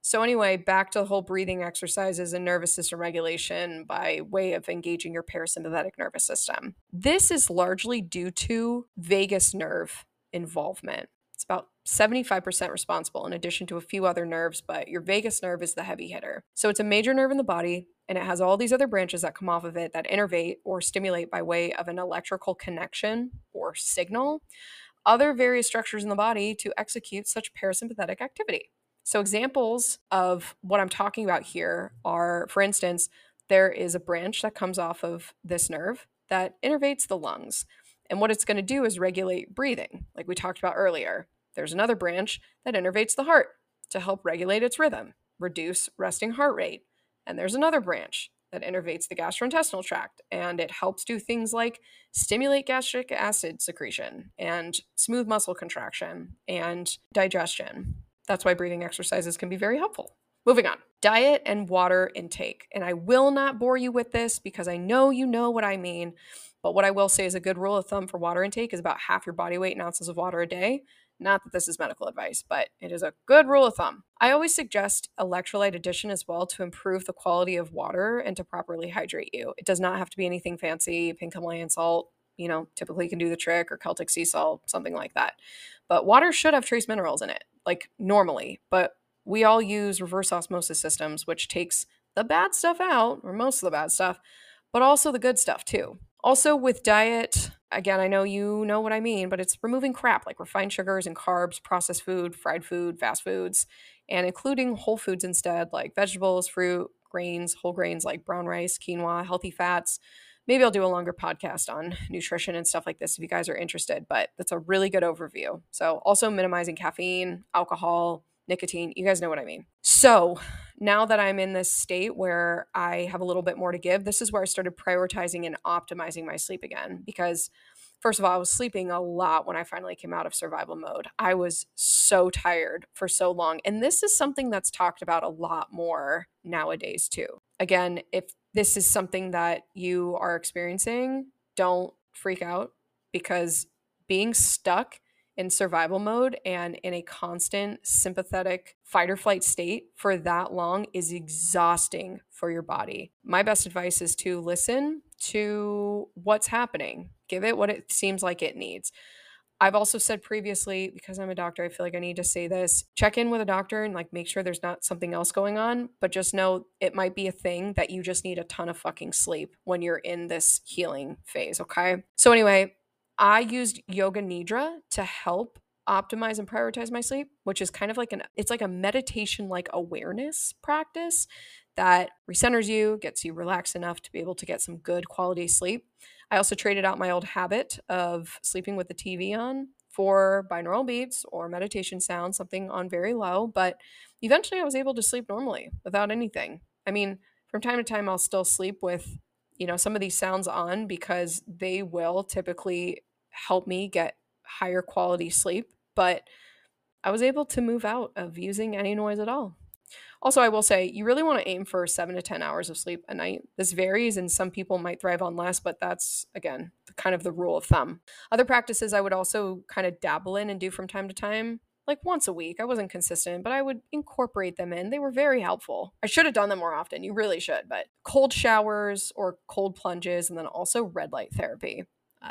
So, 0.00 0.22
anyway, 0.22 0.58
back 0.58 0.90
to 0.90 0.98
the 0.98 1.06
whole 1.06 1.22
breathing 1.22 1.62
exercises 1.62 2.34
and 2.34 2.44
nervous 2.44 2.74
system 2.74 3.00
regulation 3.00 3.84
by 3.84 4.20
way 4.20 4.52
of 4.52 4.68
engaging 4.68 5.14
your 5.14 5.22
parasympathetic 5.22 5.92
nervous 5.98 6.26
system. 6.26 6.74
This 6.92 7.30
is 7.30 7.48
largely 7.48 8.02
due 8.02 8.30
to 8.30 8.86
vagus 8.98 9.54
nerve 9.54 10.04
involvement. 10.30 11.08
It's 11.32 11.44
about 11.44 11.68
75% 11.88 12.70
responsible, 12.70 13.26
in 13.26 13.32
addition 13.32 13.66
to 13.68 13.78
a 13.78 13.80
few 13.80 14.04
other 14.04 14.26
nerves, 14.26 14.60
but 14.60 14.88
your 14.88 15.00
vagus 15.00 15.42
nerve 15.42 15.62
is 15.62 15.72
the 15.72 15.84
heavy 15.84 16.08
hitter. 16.08 16.44
So, 16.52 16.68
it's 16.68 16.80
a 16.80 16.84
major 16.84 17.14
nerve 17.14 17.30
in 17.30 17.38
the 17.38 17.42
body 17.42 17.88
and 18.08 18.18
it 18.18 18.24
has 18.24 18.40
all 18.40 18.56
these 18.56 18.72
other 18.72 18.86
branches 18.86 19.22
that 19.22 19.34
come 19.34 19.48
off 19.48 19.64
of 19.64 19.76
it 19.76 19.92
that 19.92 20.08
innervate 20.10 20.56
or 20.64 20.80
stimulate 20.80 21.30
by 21.30 21.42
way 21.42 21.72
of 21.72 21.88
an 21.88 21.98
electrical 21.98 22.54
connection 22.54 23.30
or 23.52 23.74
signal 23.74 24.42
other 25.06 25.32
various 25.32 25.66
structures 25.66 26.02
in 26.02 26.08
the 26.08 26.16
body 26.16 26.54
to 26.54 26.72
execute 26.78 27.28
such 27.28 27.52
parasympathetic 27.54 28.20
activity. 28.20 28.70
So, 29.02 29.20
examples 29.20 29.98
of 30.10 30.56
what 30.62 30.80
I'm 30.80 30.88
talking 30.88 31.24
about 31.24 31.42
here 31.42 31.92
are, 32.04 32.46
for 32.48 32.62
instance, 32.62 33.10
there 33.48 33.70
is 33.70 33.94
a 33.94 34.00
branch 34.00 34.40
that 34.42 34.54
comes 34.54 34.78
off 34.78 35.04
of 35.04 35.34
this 35.44 35.68
nerve 35.68 36.06
that 36.30 36.54
innervates 36.62 37.06
the 37.06 37.18
lungs. 37.18 37.66
And 38.08 38.20
what 38.20 38.30
it's 38.30 38.44
going 38.44 38.56
to 38.56 38.62
do 38.62 38.84
is 38.84 38.98
regulate 38.98 39.54
breathing, 39.54 40.06
like 40.16 40.26
we 40.26 40.34
talked 40.34 40.58
about 40.58 40.74
earlier. 40.76 41.28
There's 41.54 41.72
another 41.72 41.94
branch 41.94 42.40
that 42.64 42.74
innervates 42.74 43.14
the 43.14 43.24
heart 43.24 43.48
to 43.90 44.00
help 44.00 44.24
regulate 44.24 44.62
its 44.62 44.78
rhythm, 44.78 45.12
reduce 45.38 45.90
resting 45.98 46.32
heart 46.32 46.54
rate, 46.56 46.82
and 47.26 47.38
there's 47.38 47.54
another 47.54 47.80
branch 47.80 48.30
that 48.52 48.62
innervates 48.62 49.08
the 49.08 49.16
gastrointestinal 49.16 49.84
tract 49.84 50.22
and 50.30 50.60
it 50.60 50.70
helps 50.70 51.04
do 51.04 51.18
things 51.18 51.52
like 51.52 51.80
stimulate 52.12 52.66
gastric 52.66 53.10
acid 53.10 53.60
secretion 53.60 54.30
and 54.38 54.80
smooth 54.94 55.26
muscle 55.26 55.54
contraction 55.54 56.36
and 56.46 56.98
digestion. 57.12 57.96
That's 58.28 58.44
why 58.44 58.54
breathing 58.54 58.84
exercises 58.84 59.36
can 59.36 59.48
be 59.48 59.56
very 59.56 59.78
helpful. 59.78 60.16
Moving 60.46 60.66
on, 60.66 60.76
diet 61.00 61.42
and 61.46 61.68
water 61.68 62.10
intake. 62.14 62.68
And 62.72 62.84
I 62.84 62.92
will 62.92 63.30
not 63.30 63.58
bore 63.58 63.76
you 63.76 63.90
with 63.90 64.12
this 64.12 64.38
because 64.38 64.68
I 64.68 64.76
know 64.76 65.10
you 65.10 65.26
know 65.26 65.50
what 65.50 65.64
I 65.64 65.76
mean. 65.76 66.12
But 66.62 66.74
what 66.74 66.84
I 66.84 66.92
will 66.92 67.08
say 67.08 67.26
is 67.26 67.34
a 67.34 67.40
good 67.40 67.58
rule 67.58 67.76
of 67.76 67.86
thumb 67.86 68.06
for 68.06 68.18
water 68.18 68.42
intake 68.42 68.72
is 68.72 68.80
about 68.80 69.00
half 69.00 69.26
your 69.26 69.34
body 69.34 69.58
weight 69.58 69.74
in 69.74 69.82
ounces 69.82 70.08
of 70.08 70.16
water 70.16 70.40
a 70.40 70.46
day. 70.46 70.82
Not 71.24 71.42
that 71.42 71.54
this 71.54 71.68
is 71.68 71.78
medical 71.78 72.06
advice, 72.06 72.44
but 72.46 72.68
it 72.82 72.92
is 72.92 73.02
a 73.02 73.14
good 73.24 73.48
rule 73.48 73.64
of 73.64 73.74
thumb. 73.74 74.04
I 74.20 74.30
always 74.30 74.54
suggest 74.54 75.08
electrolyte 75.18 75.74
addition 75.74 76.10
as 76.10 76.28
well 76.28 76.46
to 76.48 76.62
improve 76.62 77.06
the 77.06 77.14
quality 77.14 77.56
of 77.56 77.72
water 77.72 78.18
and 78.18 78.36
to 78.36 78.44
properly 78.44 78.90
hydrate 78.90 79.30
you. 79.32 79.54
It 79.56 79.64
does 79.64 79.80
not 79.80 79.96
have 79.96 80.10
to 80.10 80.18
be 80.18 80.26
anything 80.26 80.58
fancy, 80.58 81.14
pink 81.14 81.32
Himalayan 81.32 81.70
salt, 81.70 82.10
you 82.36 82.46
know, 82.46 82.68
typically 82.76 83.08
can 83.08 83.18
do 83.18 83.30
the 83.30 83.36
trick, 83.36 83.72
or 83.72 83.78
Celtic 83.78 84.10
sea 84.10 84.26
salt, 84.26 84.68
something 84.68 84.92
like 84.92 85.14
that. 85.14 85.36
But 85.88 86.04
water 86.04 86.30
should 86.30 86.52
have 86.52 86.66
trace 86.66 86.88
minerals 86.88 87.22
in 87.22 87.30
it, 87.30 87.44
like 87.64 87.88
normally. 87.98 88.60
But 88.70 88.92
we 89.24 89.44
all 89.44 89.62
use 89.62 90.02
reverse 90.02 90.30
osmosis 90.30 90.78
systems, 90.78 91.26
which 91.26 91.48
takes 91.48 91.86
the 92.14 92.24
bad 92.24 92.54
stuff 92.54 92.82
out, 92.82 93.20
or 93.22 93.32
most 93.32 93.62
of 93.62 93.66
the 93.66 93.70
bad 93.70 93.90
stuff, 93.90 94.20
but 94.74 94.82
also 94.82 95.10
the 95.10 95.18
good 95.18 95.38
stuff 95.38 95.64
too. 95.64 95.98
Also, 96.24 96.56
with 96.56 96.82
diet, 96.82 97.50
again, 97.70 98.00
I 98.00 98.08
know 98.08 98.22
you 98.22 98.64
know 98.64 98.80
what 98.80 98.94
I 98.94 99.00
mean, 99.00 99.28
but 99.28 99.40
it's 99.40 99.58
removing 99.62 99.92
crap 99.92 100.24
like 100.24 100.40
refined 100.40 100.72
sugars 100.72 101.06
and 101.06 101.14
carbs, 101.14 101.62
processed 101.62 102.02
food, 102.02 102.34
fried 102.34 102.64
food, 102.64 102.98
fast 102.98 103.22
foods, 103.22 103.66
and 104.08 104.26
including 104.26 104.74
whole 104.74 104.96
foods 104.96 105.22
instead, 105.22 105.68
like 105.70 105.94
vegetables, 105.94 106.48
fruit, 106.48 106.90
grains, 107.10 107.52
whole 107.52 107.74
grains 107.74 108.06
like 108.06 108.24
brown 108.24 108.46
rice, 108.46 108.78
quinoa, 108.78 109.26
healthy 109.26 109.50
fats. 109.50 110.00
Maybe 110.48 110.64
I'll 110.64 110.70
do 110.70 110.84
a 110.84 110.86
longer 110.86 111.12
podcast 111.12 111.68
on 111.70 111.94
nutrition 112.08 112.54
and 112.54 112.66
stuff 112.66 112.86
like 112.86 112.98
this 112.98 113.18
if 113.18 113.22
you 113.22 113.28
guys 113.28 113.50
are 113.50 113.56
interested, 113.56 114.06
but 114.08 114.30
that's 114.38 114.52
a 114.52 114.58
really 114.58 114.88
good 114.88 115.02
overview. 115.02 115.60
So, 115.72 116.00
also 116.06 116.30
minimizing 116.30 116.76
caffeine, 116.76 117.44
alcohol, 117.54 118.24
nicotine. 118.48 118.92
You 118.96 119.04
guys 119.04 119.20
know 119.20 119.28
what 119.28 119.38
I 119.38 119.44
mean. 119.44 119.66
So, 119.82 120.38
now 120.78 121.06
that 121.06 121.20
I'm 121.20 121.38
in 121.38 121.52
this 121.52 121.70
state 121.70 122.16
where 122.16 122.66
I 122.74 123.08
have 123.10 123.20
a 123.20 123.24
little 123.24 123.42
bit 123.42 123.56
more 123.56 123.72
to 123.72 123.78
give, 123.78 124.04
this 124.04 124.20
is 124.20 124.32
where 124.32 124.42
I 124.42 124.46
started 124.46 124.76
prioritizing 124.76 125.46
and 125.46 125.56
optimizing 125.64 126.24
my 126.24 126.36
sleep 126.36 126.62
again. 126.64 127.02
Because, 127.06 127.50
first 128.00 128.18
of 128.18 128.24
all, 128.24 128.32
I 128.32 128.38
was 128.38 128.50
sleeping 128.50 128.90
a 128.90 129.00
lot 129.00 129.46
when 129.46 129.56
I 129.56 129.64
finally 129.64 129.94
came 129.94 130.12
out 130.12 130.26
of 130.26 130.34
survival 130.34 130.76
mode. 130.76 131.06
I 131.18 131.34
was 131.34 131.66
so 131.74 132.28
tired 132.28 132.86
for 132.92 133.06
so 133.08 133.30
long. 133.30 133.60
And 133.64 133.82
this 133.82 134.02
is 134.02 134.16
something 134.16 134.50
that's 134.50 134.70
talked 134.70 135.00
about 135.00 135.22
a 135.22 135.28
lot 135.28 135.72
more 135.72 136.26
nowadays, 136.42 137.08
too. 137.08 137.40
Again, 137.60 138.00
if 138.12 138.24
this 138.52 138.76
is 138.76 138.88
something 138.88 139.30
that 139.30 139.62
you 139.74 140.16
are 140.20 140.36
experiencing, 140.36 141.26
don't 141.56 141.94
freak 142.12 142.42
out 142.42 142.72
because 143.12 143.66
being 144.08 144.34
stuck 144.34 145.00
in 145.36 145.50
survival 145.50 145.98
mode 145.98 146.38
and 146.44 146.76
in 146.82 146.94
a 146.94 147.02
constant 147.02 147.80
sympathetic 147.86 148.76
fight 148.84 149.10
or 149.10 149.16
flight 149.16 149.42
state 149.42 149.86
for 149.96 150.16
that 150.16 150.52
long 150.52 150.86
is 150.92 151.12
exhausting 151.12 152.20
for 152.30 152.50
your 152.50 152.62
body. 152.62 153.12
My 153.24 153.42
best 153.42 153.66
advice 153.66 154.00
is 154.00 154.14
to 154.16 154.40
listen 154.40 155.02
to 155.18 156.08
what's 156.14 156.46
happening, 156.46 157.10
give 157.28 157.44
it 157.44 157.56
what 157.56 157.70
it 157.70 157.90
seems 157.90 158.22
like 158.22 158.42
it 158.42 158.56
needs. 158.56 158.92
I've 159.60 159.74
also 159.74 159.98
said 159.98 160.22
previously, 160.22 160.90
because 160.92 161.18
I'm 161.18 161.30
a 161.30 161.34
doctor, 161.34 161.64
I 161.64 161.68
feel 161.68 161.86
like 161.86 161.94
I 161.94 162.00
need 162.00 162.16
to 162.16 162.24
say 162.24 162.48
this 162.48 162.84
check 162.94 163.16
in 163.16 163.30
with 163.30 163.40
a 163.40 163.46
doctor 163.46 163.84
and 163.84 163.94
like 163.94 164.12
make 164.12 164.26
sure 164.26 164.42
there's 164.42 164.62
not 164.62 164.84
something 164.84 165.14
else 165.14 165.32
going 165.32 165.58
on, 165.58 165.90
but 166.00 166.12
just 166.12 166.34
know 166.34 166.66
it 166.80 166.94
might 166.94 167.14
be 167.14 167.28
a 167.28 167.32
thing 167.32 167.72
that 167.74 167.90
you 167.90 168.02
just 168.02 168.24
need 168.24 168.38
a 168.38 168.44
ton 168.44 168.68
of 168.68 168.76
fucking 168.76 169.12
sleep 169.12 169.56
when 169.64 169.80
you're 169.80 169.96
in 169.98 170.26
this 170.26 170.60
healing 170.64 171.16
phase. 171.24 171.60
Okay. 171.60 172.02
So, 172.16 172.32
anyway, 172.32 172.74
I 173.18 173.40
used 173.40 173.80
Yoga 173.86 174.20
Nidra 174.22 174.78
to 174.92 175.04
help 175.04 175.58
optimize 175.88 176.38
and 176.38 176.48
prioritize 176.48 176.90
my 176.90 177.00
sleep, 177.00 177.28
which 177.44 177.60
is 177.60 177.70
kind 177.70 177.90
of 177.90 177.96
like 177.96 178.12
an 178.12 178.22
it's 178.36 178.50
like 178.50 178.62
a 178.62 178.68
meditation 178.68 179.48
like 179.48 179.68
awareness 179.72 180.54
practice 180.62 181.26
that 181.76 182.10
recenters 182.30 182.68
you, 182.68 182.98
gets 183.02 183.24
you 183.24 183.34
relaxed 183.34 183.76
enough 183.76 184.00
to 184.00 184.12
be 184.12 184.20
able 184.20 184.34
to 184.36 184.46
get 184.46 184.62
some 184.62 184.78
good 184.78 185.08
quality 185.08 185.46
sleep. 185.48 185.86
I 186.30 186.36
also 186.36 186.54
traded 186.54 186.84
out 186.84 186.98
my 186.98 187.10
old 187.10 187.24
habit 187.24 187.78
of 187.88 188.38
sleeping 188.42 188.76
with 188.76 188.88
the 188.88 188.94
TV 188.94 189.36
on 189.36 189.68
for 189.90 190.46
binaural 190.50 190.86
beats 190.86 191.24
or 191.30 191.48
meditation 191.48 192.00
sounds, 192.00 192.36
something 192.36 192.70
on 192.70 192.88
very 192.88 193.14
low, 193.14 193.46
but 193.46 193.76
eventually 194.22 194.60
I 194.60 194.64
was 194.64 194.74
able 194.74 194.94
to 194.94 195.02
sleep 195.02 195.26
normally 195.28 195.70
without 195.84 196.10
anything. 196.10 196.60
I 196.86 196.90
mean, 196.90 197.18
from 197.48 197.60
time 197.60 197.76
to 197.76 197.84
time 197.84 198.08
I'll 198.08 198.18
still 198.18 198.44
sleep 198.44 198.78
with 198.82 199.18
you 199.56 199.66
know 199.66 199.76
some 199.76 199.94
of 199.94 200.00
these 200.00 200.16
sounds 200.16 200.48
on 200.48 200.86
because 200.86 201.42
they 201.46 201.82
will 201.82 202.24
typically 202.24 203.02
help 203.30 203.66
me 203.66 203.88
get 203.88 204.16
higher 204.42 204.82
quality 204.82 205.30
sleep 205.30 205.72
but 205.94 206.22
i 207.02 207.10
was 207.10 207.22
able 207.22 207.44
to 207.44 207.60
move 207.60 207.84
out 207.84 208.12
of 208.16 208.38
using 208.38 208.76
any 208.76 208.94
noise 208.94 209.18
at 209.18 209.28
all. 209.28 209.56
Also 210.22 210.40
i 210.40 210.48
will 210.48 210.62
say 210.62 210.84
you 210.86 211.04
really 211.04 211.22
want 211.22 211.38
to 211.38 211.48
aim 211.48 211.64
for 211.64 211.86
7 211.86 212.14
to 212.14 212.22
10 212.22 212.42
hours 212.42 212.70
of 212.70 212.76
sleep 212.78 213.04
a 213.08 213.14
night. 213.14 213.42
This 213.56 213.72
varies 213.72 214.16
and 214.16 214.30
some 214.30 214.50
people 214.50 214.78
might 214.78 215.00
thrive 215.00 215.22
on 215.22 215.36
less 215.36 215.60
but 215.60 215.78
that's 215.80 216.26
again 216.34 216.72
kind 216.96 217.14
of 217.14 217.22
the 217.22 217.32
rule 217.32 217.56
of 217.56 217.64
thumb. 217.64 218.00
Other 218.32 218.44
practices 218.44 218.92
i 218.92 219.00
would 219.00 219.12
also 219.12 219.62
kind 219.68 219.86
of 219.86 220.00
dabble 220.00 220.36
in 220.36 220.50
and 220.50 220.60
do 220.60 220.70
from 220.70 220.86
time 220.86 221.08
to 221.08 221.14
time 221.14 221.60
like 221.86 222.04
once 222.04 222.28
a 222.28 222.32
week. 222.32 222.58
I 222.60 222.64
wasn't 222.64 222.90
consistent, 222.90 223.44
but 223.44 223.52
I 223.52 223.62
would 223.62 223.80
incorporate 223.92 224.56
them 224.56 224.72
in. 224.72 224.90
They 224.90 224.98
were 224.98 225.10
very 225.10 225.40
helpful. 225.40 225.94
I 226.02 226.06
should 226.06 226.24
have 226.24 226.34
done 226.34 226.48
them 226.48 226.58
more 226.58 226.74
often. 226.74 227.04
You 227.04 227.12
really 227.12 227.40
should, 227.40 227.68
but 227.68 227.86
cold 228.02 228.32
showers 228.32 229.12
or 229.16 229.38
cold 229.46 229.76
plunges, 229.76 230.28
and 230.28 230.38
then 230.38 230.46
also 230.46 230.84
red 230.84 231.12
light 231.12 231.32
therapy. 231.32 231.84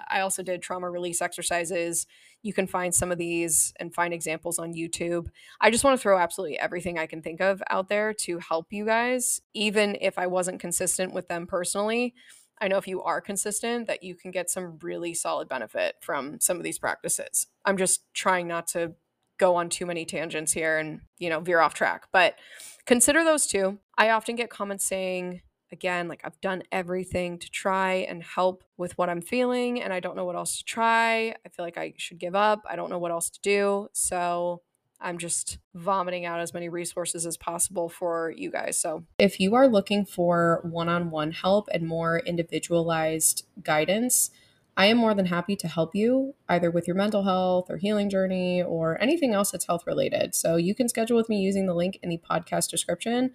I 0.10 0.22
also 0.22 0.42
did 0.42 0.62
trauma 0.62 0.90
release 0.90 1.22
exercises. 1.22 2.08
You 2.42 2.54
can 2.54 2.68
find 2.68 2.94
some 2.94 3.12
of 3.12 3.18
these 3.18 3.74
and 3.80 3.94
find 3.94 4.14
examples 4.14 4.58
on 4.58 4.74
YouTube. 4.74 5.28
I 5.62 5.70
just 5.70 5.84
want 5.84 5.98
to 5.98 6.02
throw 6.02 6.18
absolutely 6.18 6.58
everything 6.58 6.98
I 6.98 7.06
can 7.06 7.22
think 7.22 7.42
of 7.42 7.62
out 7.70 7.90
there 7.90 8.14
to 8.22 8.40
help 8.40 8.68
you 8.72 8.86
guys, 8.86 9.42
even 9.54 9.98
if 10.02 10.18
I 10.18 10.28
wasn't 10.28 10.60
consistent 10.60 11.14
with 11.14 11.28
them 11.28 11.46
personally. 11.46 12.16
I 12.60 12.68
know 12.68 12.78
if 12.78 12.88
you 12.88 13.02
are 13.04 13.22
consistent 13.22 13.88
that 13.88 14.04
you 14.04 14.16
can 14.16 14.32
get 14.32 14.50
some 14.50 14.80
really 14.82 15.14
solid 15.14 15.50
benefit 15.50 15.96
from 16.02 16.40
some 16.40 16.58
of 16.58 16.64
these 16.64 16.80
practices. 16.80 17.48
I'm 17.66 17.78
just 17.78 18.04
trying 18.14 18.48
not 18.48 18.68
to 18.68 18.94
go 19.38 19.56
on 19.56 19.70
too 19.70 19.86
many 19.86 20.06
tangents 20.06 20.52
here 20.54 20.78
and, 20.78 21.02
you 21.18 21.30
know, 21.30 21.40
veer 21.40 21.60
off 21.60 21.74
track, 21.74 22.08
but 22.12 22.36
consider 22.86 23.24
those 23.24 23.48
two. 23.48 23.80
I 23.98 24.10
often 24.10 24.36
get 24.36 24.50
comments 24.50 24.86
saying, 24.86 25.42
again, 25.72 26.08
like 26.08 26.22
I've 26.24 26.40
done 26.40 26.64
everything 26.72 27.40
to 27.40 27.50
try 27.50 27.94
and 27.94 28.24
help 28.24 28.64
with 28.78 28.98
what 28.98 29.10
I'm 29.10 29.22
feeling 29.22 29.82
and 29.82 29.92
I 29.92 30.00
don't 30.00 30.16
know 30.16 30.26
what 30.26 30.36
else 30.36 30.58
to 30.58 30.64
try. 30.64 31.36
I 31.46 31.50
feel 31.50 31.66
like 31.66 31.78
I 31.78 31.94
should 31.98 32.20
give 32.20 32.36
up. 32.36 32.62
I 32.70 32.76
don't 32.76 32.90
know 32.90 33.00
what 33.00 33.12
else 33.12 33.30
to 33.32 33.42
do. 33.42 33.88
So 33.94 34.62
I'm 35.04 35.18
just 35.18 35.58
vomiting 35.76 36.26
out 36.26 36.40
as 36.40 36.54
many 36.54 36.70
resources 36.70 37.26
as 37.26 37.36
possible 37.36 37.90
for 37.90 38.34
you 38.38 38.50
guys. 38.50 38.80
So, 38.80 39.04
if 39.20 39.40
you 39.40 39.54
are 39.54 39.68
looking 39.68 40.06
for 40.06 40.62
one 40.64 40.88
on 40.88 41.12
one 41.12 41.32
help 41.32 41.68
and 41.74 41.86
more 41.86 42.20
individualized 42.20 43.46
guidance, 43.62 44.32
I 44.76 44.88
am 44.88 44.98
more 44.98 45.14
than 45.14 45.28
happy 45.28 45.56
to 45.58 45.68
help 45.68 45.94
you 45.94 46.34
either 46.50 46.72
with 46.72 46.88
your 46.88 46.96
mental 46.96 47.24
health 47.24 47.70
or 47.70 47.78
healing 47.78 48.10
journey 48.10 48.62
or 48.62 49.00
anything 49.02 49.34
else 49.34 49.52
that's 49.52 49.68
health 49.68 49.86
related. 49.86 50.34
So, 50.36 50.56
you 50.56 50.74
can 50.74 50.90
schedule 50.90 51.18
with 51.18 51.30
me 51.30 51.40
using 51.40 51.68
the 51.68 51.76
link 51.76 52.00
in 52.02 52.10
the 52.10 52.20
podcast 52.30 52.70
description, 52.70 53.32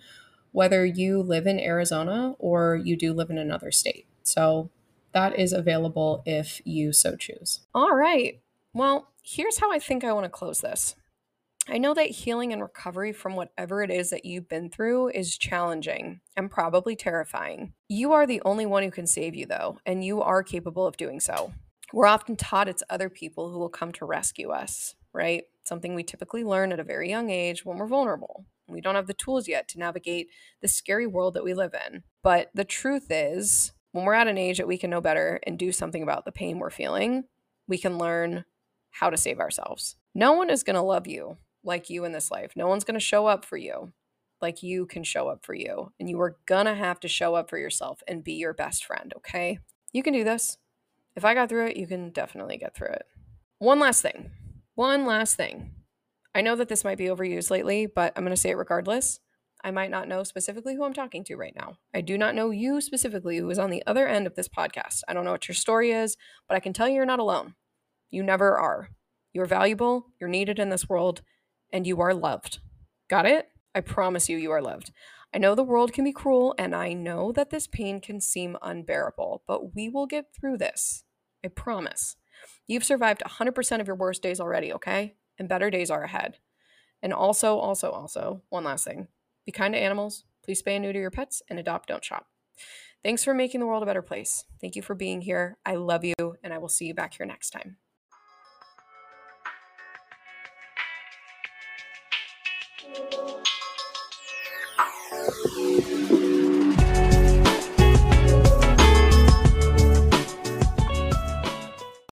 whether 0.52 0.84
you 0.84 1.22
live 1.22 1.46
in 1.46 1.60
Arizona 1.60 2.34
or 2.38 2.76
you 2.76 2.96
do 2.96 3.12
live 3.12 3.30
in 3.30 3.38
another 3.38 3.70
state. 3.70 4.06
So, 4.22 4.70
that 5.12 5.38
is 5.38 5.52
available 5.52 6.22
if 6.26 6.60
you 6.64 6.92
so 6.92 7.16
choose. 7.16 7.60
All 7.74 7.94
right. 7.94 8.40
Well, 8.72 9.08
here's 9.22 9.58
how 9.58 9.72
I 9.72 9.78
think 9.78 10.04
I 10.04 10.12
want 10.12 10.24
to 10.24 10.30
close 10.30 10.60
this. 10.60 10.94
I 11.70 11.76
know 11.76 11.92
that 11.92 12.10
healing 12.10 12.54
and 12.54 12.62
recovery 12.62 13.12
from 13.12 13.36
whatever 13.36 13.82
it 13.82 13.90
is 13.90 14.08
that 14.08 14.24
you've 14.24 14.48
been 14.48 14.70
through 14.70 15.08
is 15.10 15.36
challenging 15.36 16.20
and 16.34 16.50
probably 16.50 16.96
terrifying. 16.96 17.74
You 17.90 18.12
are 18.12 18.26
the 18.26 18.40
only 18.46 18.64
one 18.64 18.82
who 18.82 18.90
can 18.90 19.06
save 19.06 19.34
you, 19.34 19.44
though, 19.44 19.76
and 19.84 20.02
you 20.02 20.22
are 20.22 20.42
capable 20.42 20.86
of 20.86 20.96
doing 20.96 21.20
so. 21.20 21.52
We're 21.92 22.06
often 22.06 22.36
taught 22.36 22.70
it's 22.70 22.82
other 22.88 23.10
people 23.10 23.50
who 23.50 23.58
will 23.58 23.68
come 23.68 23.92
to 23.92 24.06
rescue 24.06 24.48
us, 24.48 24.94
right? 25.12 25.44
Something 25.62 25.94
we 25.94 26.04
typically 26.04 26.42
learn 26.42 26.72
at 26.72 26.80
a 26.80 26.84
very 26.84 27.10
young 27.10 27.28
age 27.28 27.66
when 27.66 27.76
we're 27.76 27.86
vulnerable. 27.86 28.46
We 28.66 28.80
don't 28.80 28.94
have 28.94 29.06
the 29.06 29.12
tools 29.12 29.46
yet 29.46 29.68
to 29.68 29.78
navigate 29.78 30.28
the 30.62 30.68
scary 30.68 31.06
world 31.06 31.34
that 31.34 31.44
we 31.44 31.52
live 31.52 31.74
in. 31.86 32.02
But 32.22 32.48
the 32.54 32.64
truth 32.64 33.08
is, 33.10 33.72
when 33.92 34.06
we're 34.06 34.14
at 34.14 34.26
an 34.26 34.38
age 34.38 34.56
that 34.56 34.68
we 34.68 34.78
can 34.78 34.88
know 34.88 35.02
better 35.02 35.38
and 35.46 35.58
do 35.58 35.72
something 35.72 36.02
about 36.02 36.24
the 36.24 36.32
pain 36.32 36.58
we're 36.58 36.70
feeling, 36.70 37.24
we 37.66 37.76
can 37.76 37.98
learn 37.98 38.46
how 38.90 39.10
to 39.10 39.18
save 39.18 39.38
ourselves. 39.38 39.96
No 40.14 40.32
one 40.32 40.48
is 40.48 40.62
going 40.62 40.76
to 40.76 40.82
love 40.82 41.06
you 41.06 41.36
like 41.68 41.88
you 41.88 42.04
in 42.04 42.10
this 42.10 42.32
life. 42.32 42.52
No 42.56 42.66
one's 42.66 42.82
going 42.84 42.98
to 42.98 43.00
show 43.00 43.26
up 43.26 43.44
for 43.44 43.56
you 43.56 43.92
like 44.40 44.62
you 44.62 44.86
can 44.86 45.02
show 45.02 45.28
up 45.28 45.44
for 45.44 45.54
you. 45.54 45.92
And 45.98 46.08
you 46.08 46.20
are 46.20 46.36
going 46.46 46.66
to 46.66 46.74
have 46.74 47.00
to 47.00 47.08
show 47.08 47.34
up 47.34 47.50
for 47.50 47.58
yourself 47.58 48.02
and 48.06 48.24
be 48.24 48.34
your 48.34 48.54
best 48.54 48.84
friend, 48.84 49.12
okay? 49.16 49.58
You 49.92 50.02
can 50.02 50.12
do 50.12 50.24
this. 50.24 50.58
If 51.16 51.24
I 51.24 51.34
got 51.34 51.48
through 51.48 51.68
it, 51.68 51.76
you 51.76 51.86
can 51.86 52.10
definitely 52.10 52.56
get 52.56 52.74
through 52.74 52.88
it. 52.88 53.06
One 53.58 53.80
last 53.80 54.02
thing. 54.02 54.30
One 54.74 55.06
last 55.06 55.36
thing. 55.36 55.72
I 56.34 56.40
know 56.40 56.54
that 56.56 56.68
this 56.68 56.84
might 56.84 56.98
be 56.98 57.06
overused 57.06 57.50
lately, 57.50 57.86
but 57.86 58.12
I'm 58.14 58.22
going 58.22 58.34
to 58.34 58.40
say 58.40 58.50
it 58.50 58.56
regardless. 58.56 59.18
I 59.64 59.72
might 59.72 59.90
not 59.90 60.06
know 60.06 60.22
specifically 60.22 60.76
who 60.76 60.84
I'm 60.84 60.92
talking 60.92 61.24
to 61.24 61.36
right 61.36 61.54
now. 61.56 61.78
I 61.92 62.00
do 62.00 62.16
not 62.16 62.36
know 62.36 62.50
you 62.50 62.80
specifically 62.80 63.38
who 63.38 63.50
is 63.50 63.58
on 63.58 63.70
the 63.70 63.82
other 63.88 64.06
end 64.06 64.28
of 64.28 64.36
this 64.36 64.48
podcast. 64.48 65.02
I 65.08 65.14
don't 65.14 65.24
know 65.24 65.32
what 65.32 65.48
your 65.48 65.56
story 65.56 65.90
is, 65.90 66.16
but 66.48 66.54
I 66.54 66.60
can 66.60 66.72
tell 66.72 66.88
you 66.88 66.94
you're 66.94 67.06
not 67.06 67.18
alone. 67.18 67.54
You 68.10 68.22
never 68.22 68.56
are. 68.56 68.90
You're 69.32 69.46
valuable, 69.46 70.06
you're 70.20 70.30
needed 70.30 70.60
in 70.60 70.68
this 70.68 70.88
world, 70.88 71.22
and 71.72 71.86
you 71.86 72.00
are 72.00 72.14
loved. 72.14 72.58
Got 73.08 73.26
it? 73.26 73.48
I 73.74 73.80
promise 73.80 74.28
you, 74.28 74.36
you 74.36 74.50
are 74.50 74.62
loved. 74.62 74.92
I 75.34 75.38
know 75.38 75.54
the 75.54 75.62
world 75.62 75.92
can 75.92 76.04
be 76.04 76.12
cruel, 76.12 76.54
and 76.58 76.74
I 76.74 76.94
know 76.94 77.32
that 77.32 77.50
this 77.50 77.66
pain 77.66 78.00
can 78.00 78.20
seem 78.20 78.56
unbearable, 78.62 79.42
but 79.46 79.74
we 79.74 79.88
will 79.88 80.06
get 80.06 80.34
through 80.34 80.58
this. 80.58 81.04
I 81.44 81.48
promise. 81.48 82.16
You've 82.66 82.84
survived 82.84 83.22
100% 83.26 83.80
of 83.80 83.86
your 83.86 83.96
worst 83.96 84.22
days 84.22 84.40
already, 84.40 84.72
okay? 84.72 85.16
And 85.38 85.48
better 85.48 85.70
days 85.70 85.90
are 85.90 86.04
ahead. 86.04 86.38
And 87.02 87.12
also, 87.12 87.58
also, 87.58 87.90
also, 87.90 88.42
one 88.48 88.64
last 88.64 88.84
thing 88.84 89.08
be 89.46 89.52
kind 89.52 89.74
to 89.74 89.80
animals. 89.80 90.24
Please 90.44 90.62
spay 90.62 90.76
and 90.76 90.82
neuter 90.82 91.00
your 91.00 91.10
pets 91.10 91.42
and 91.48 91.58
adopt, 91.58 91.88
don't 91.88 92.04
shop. 92.04 92.26
Thanks 93.02 93.22
for 93.22 93.32
making 93.34 93.60
the 93.60 93.66
world 93.66 93.82
a 93.82 93.86
better 93.86 94.02
place. 94.02 94.44
Thank 94.60 94.76
you 94.76 94.82
for 94.82 94.94
being 94.94 95.20
here. 95.20 95.58
I 95.64 95.76
love 95.76 96.04
you, 96.04 96.14
and 96.42 96.52
I 96.52 96.58
will 96.58 96.68
see 96.68 96.86
you 96.86 96.94
back 96.94 97.14
here 97.14 97.26
next 97.26 97.50
time. 97.50 97.76
Thank 105.68 106.10
you. 106.12 106.17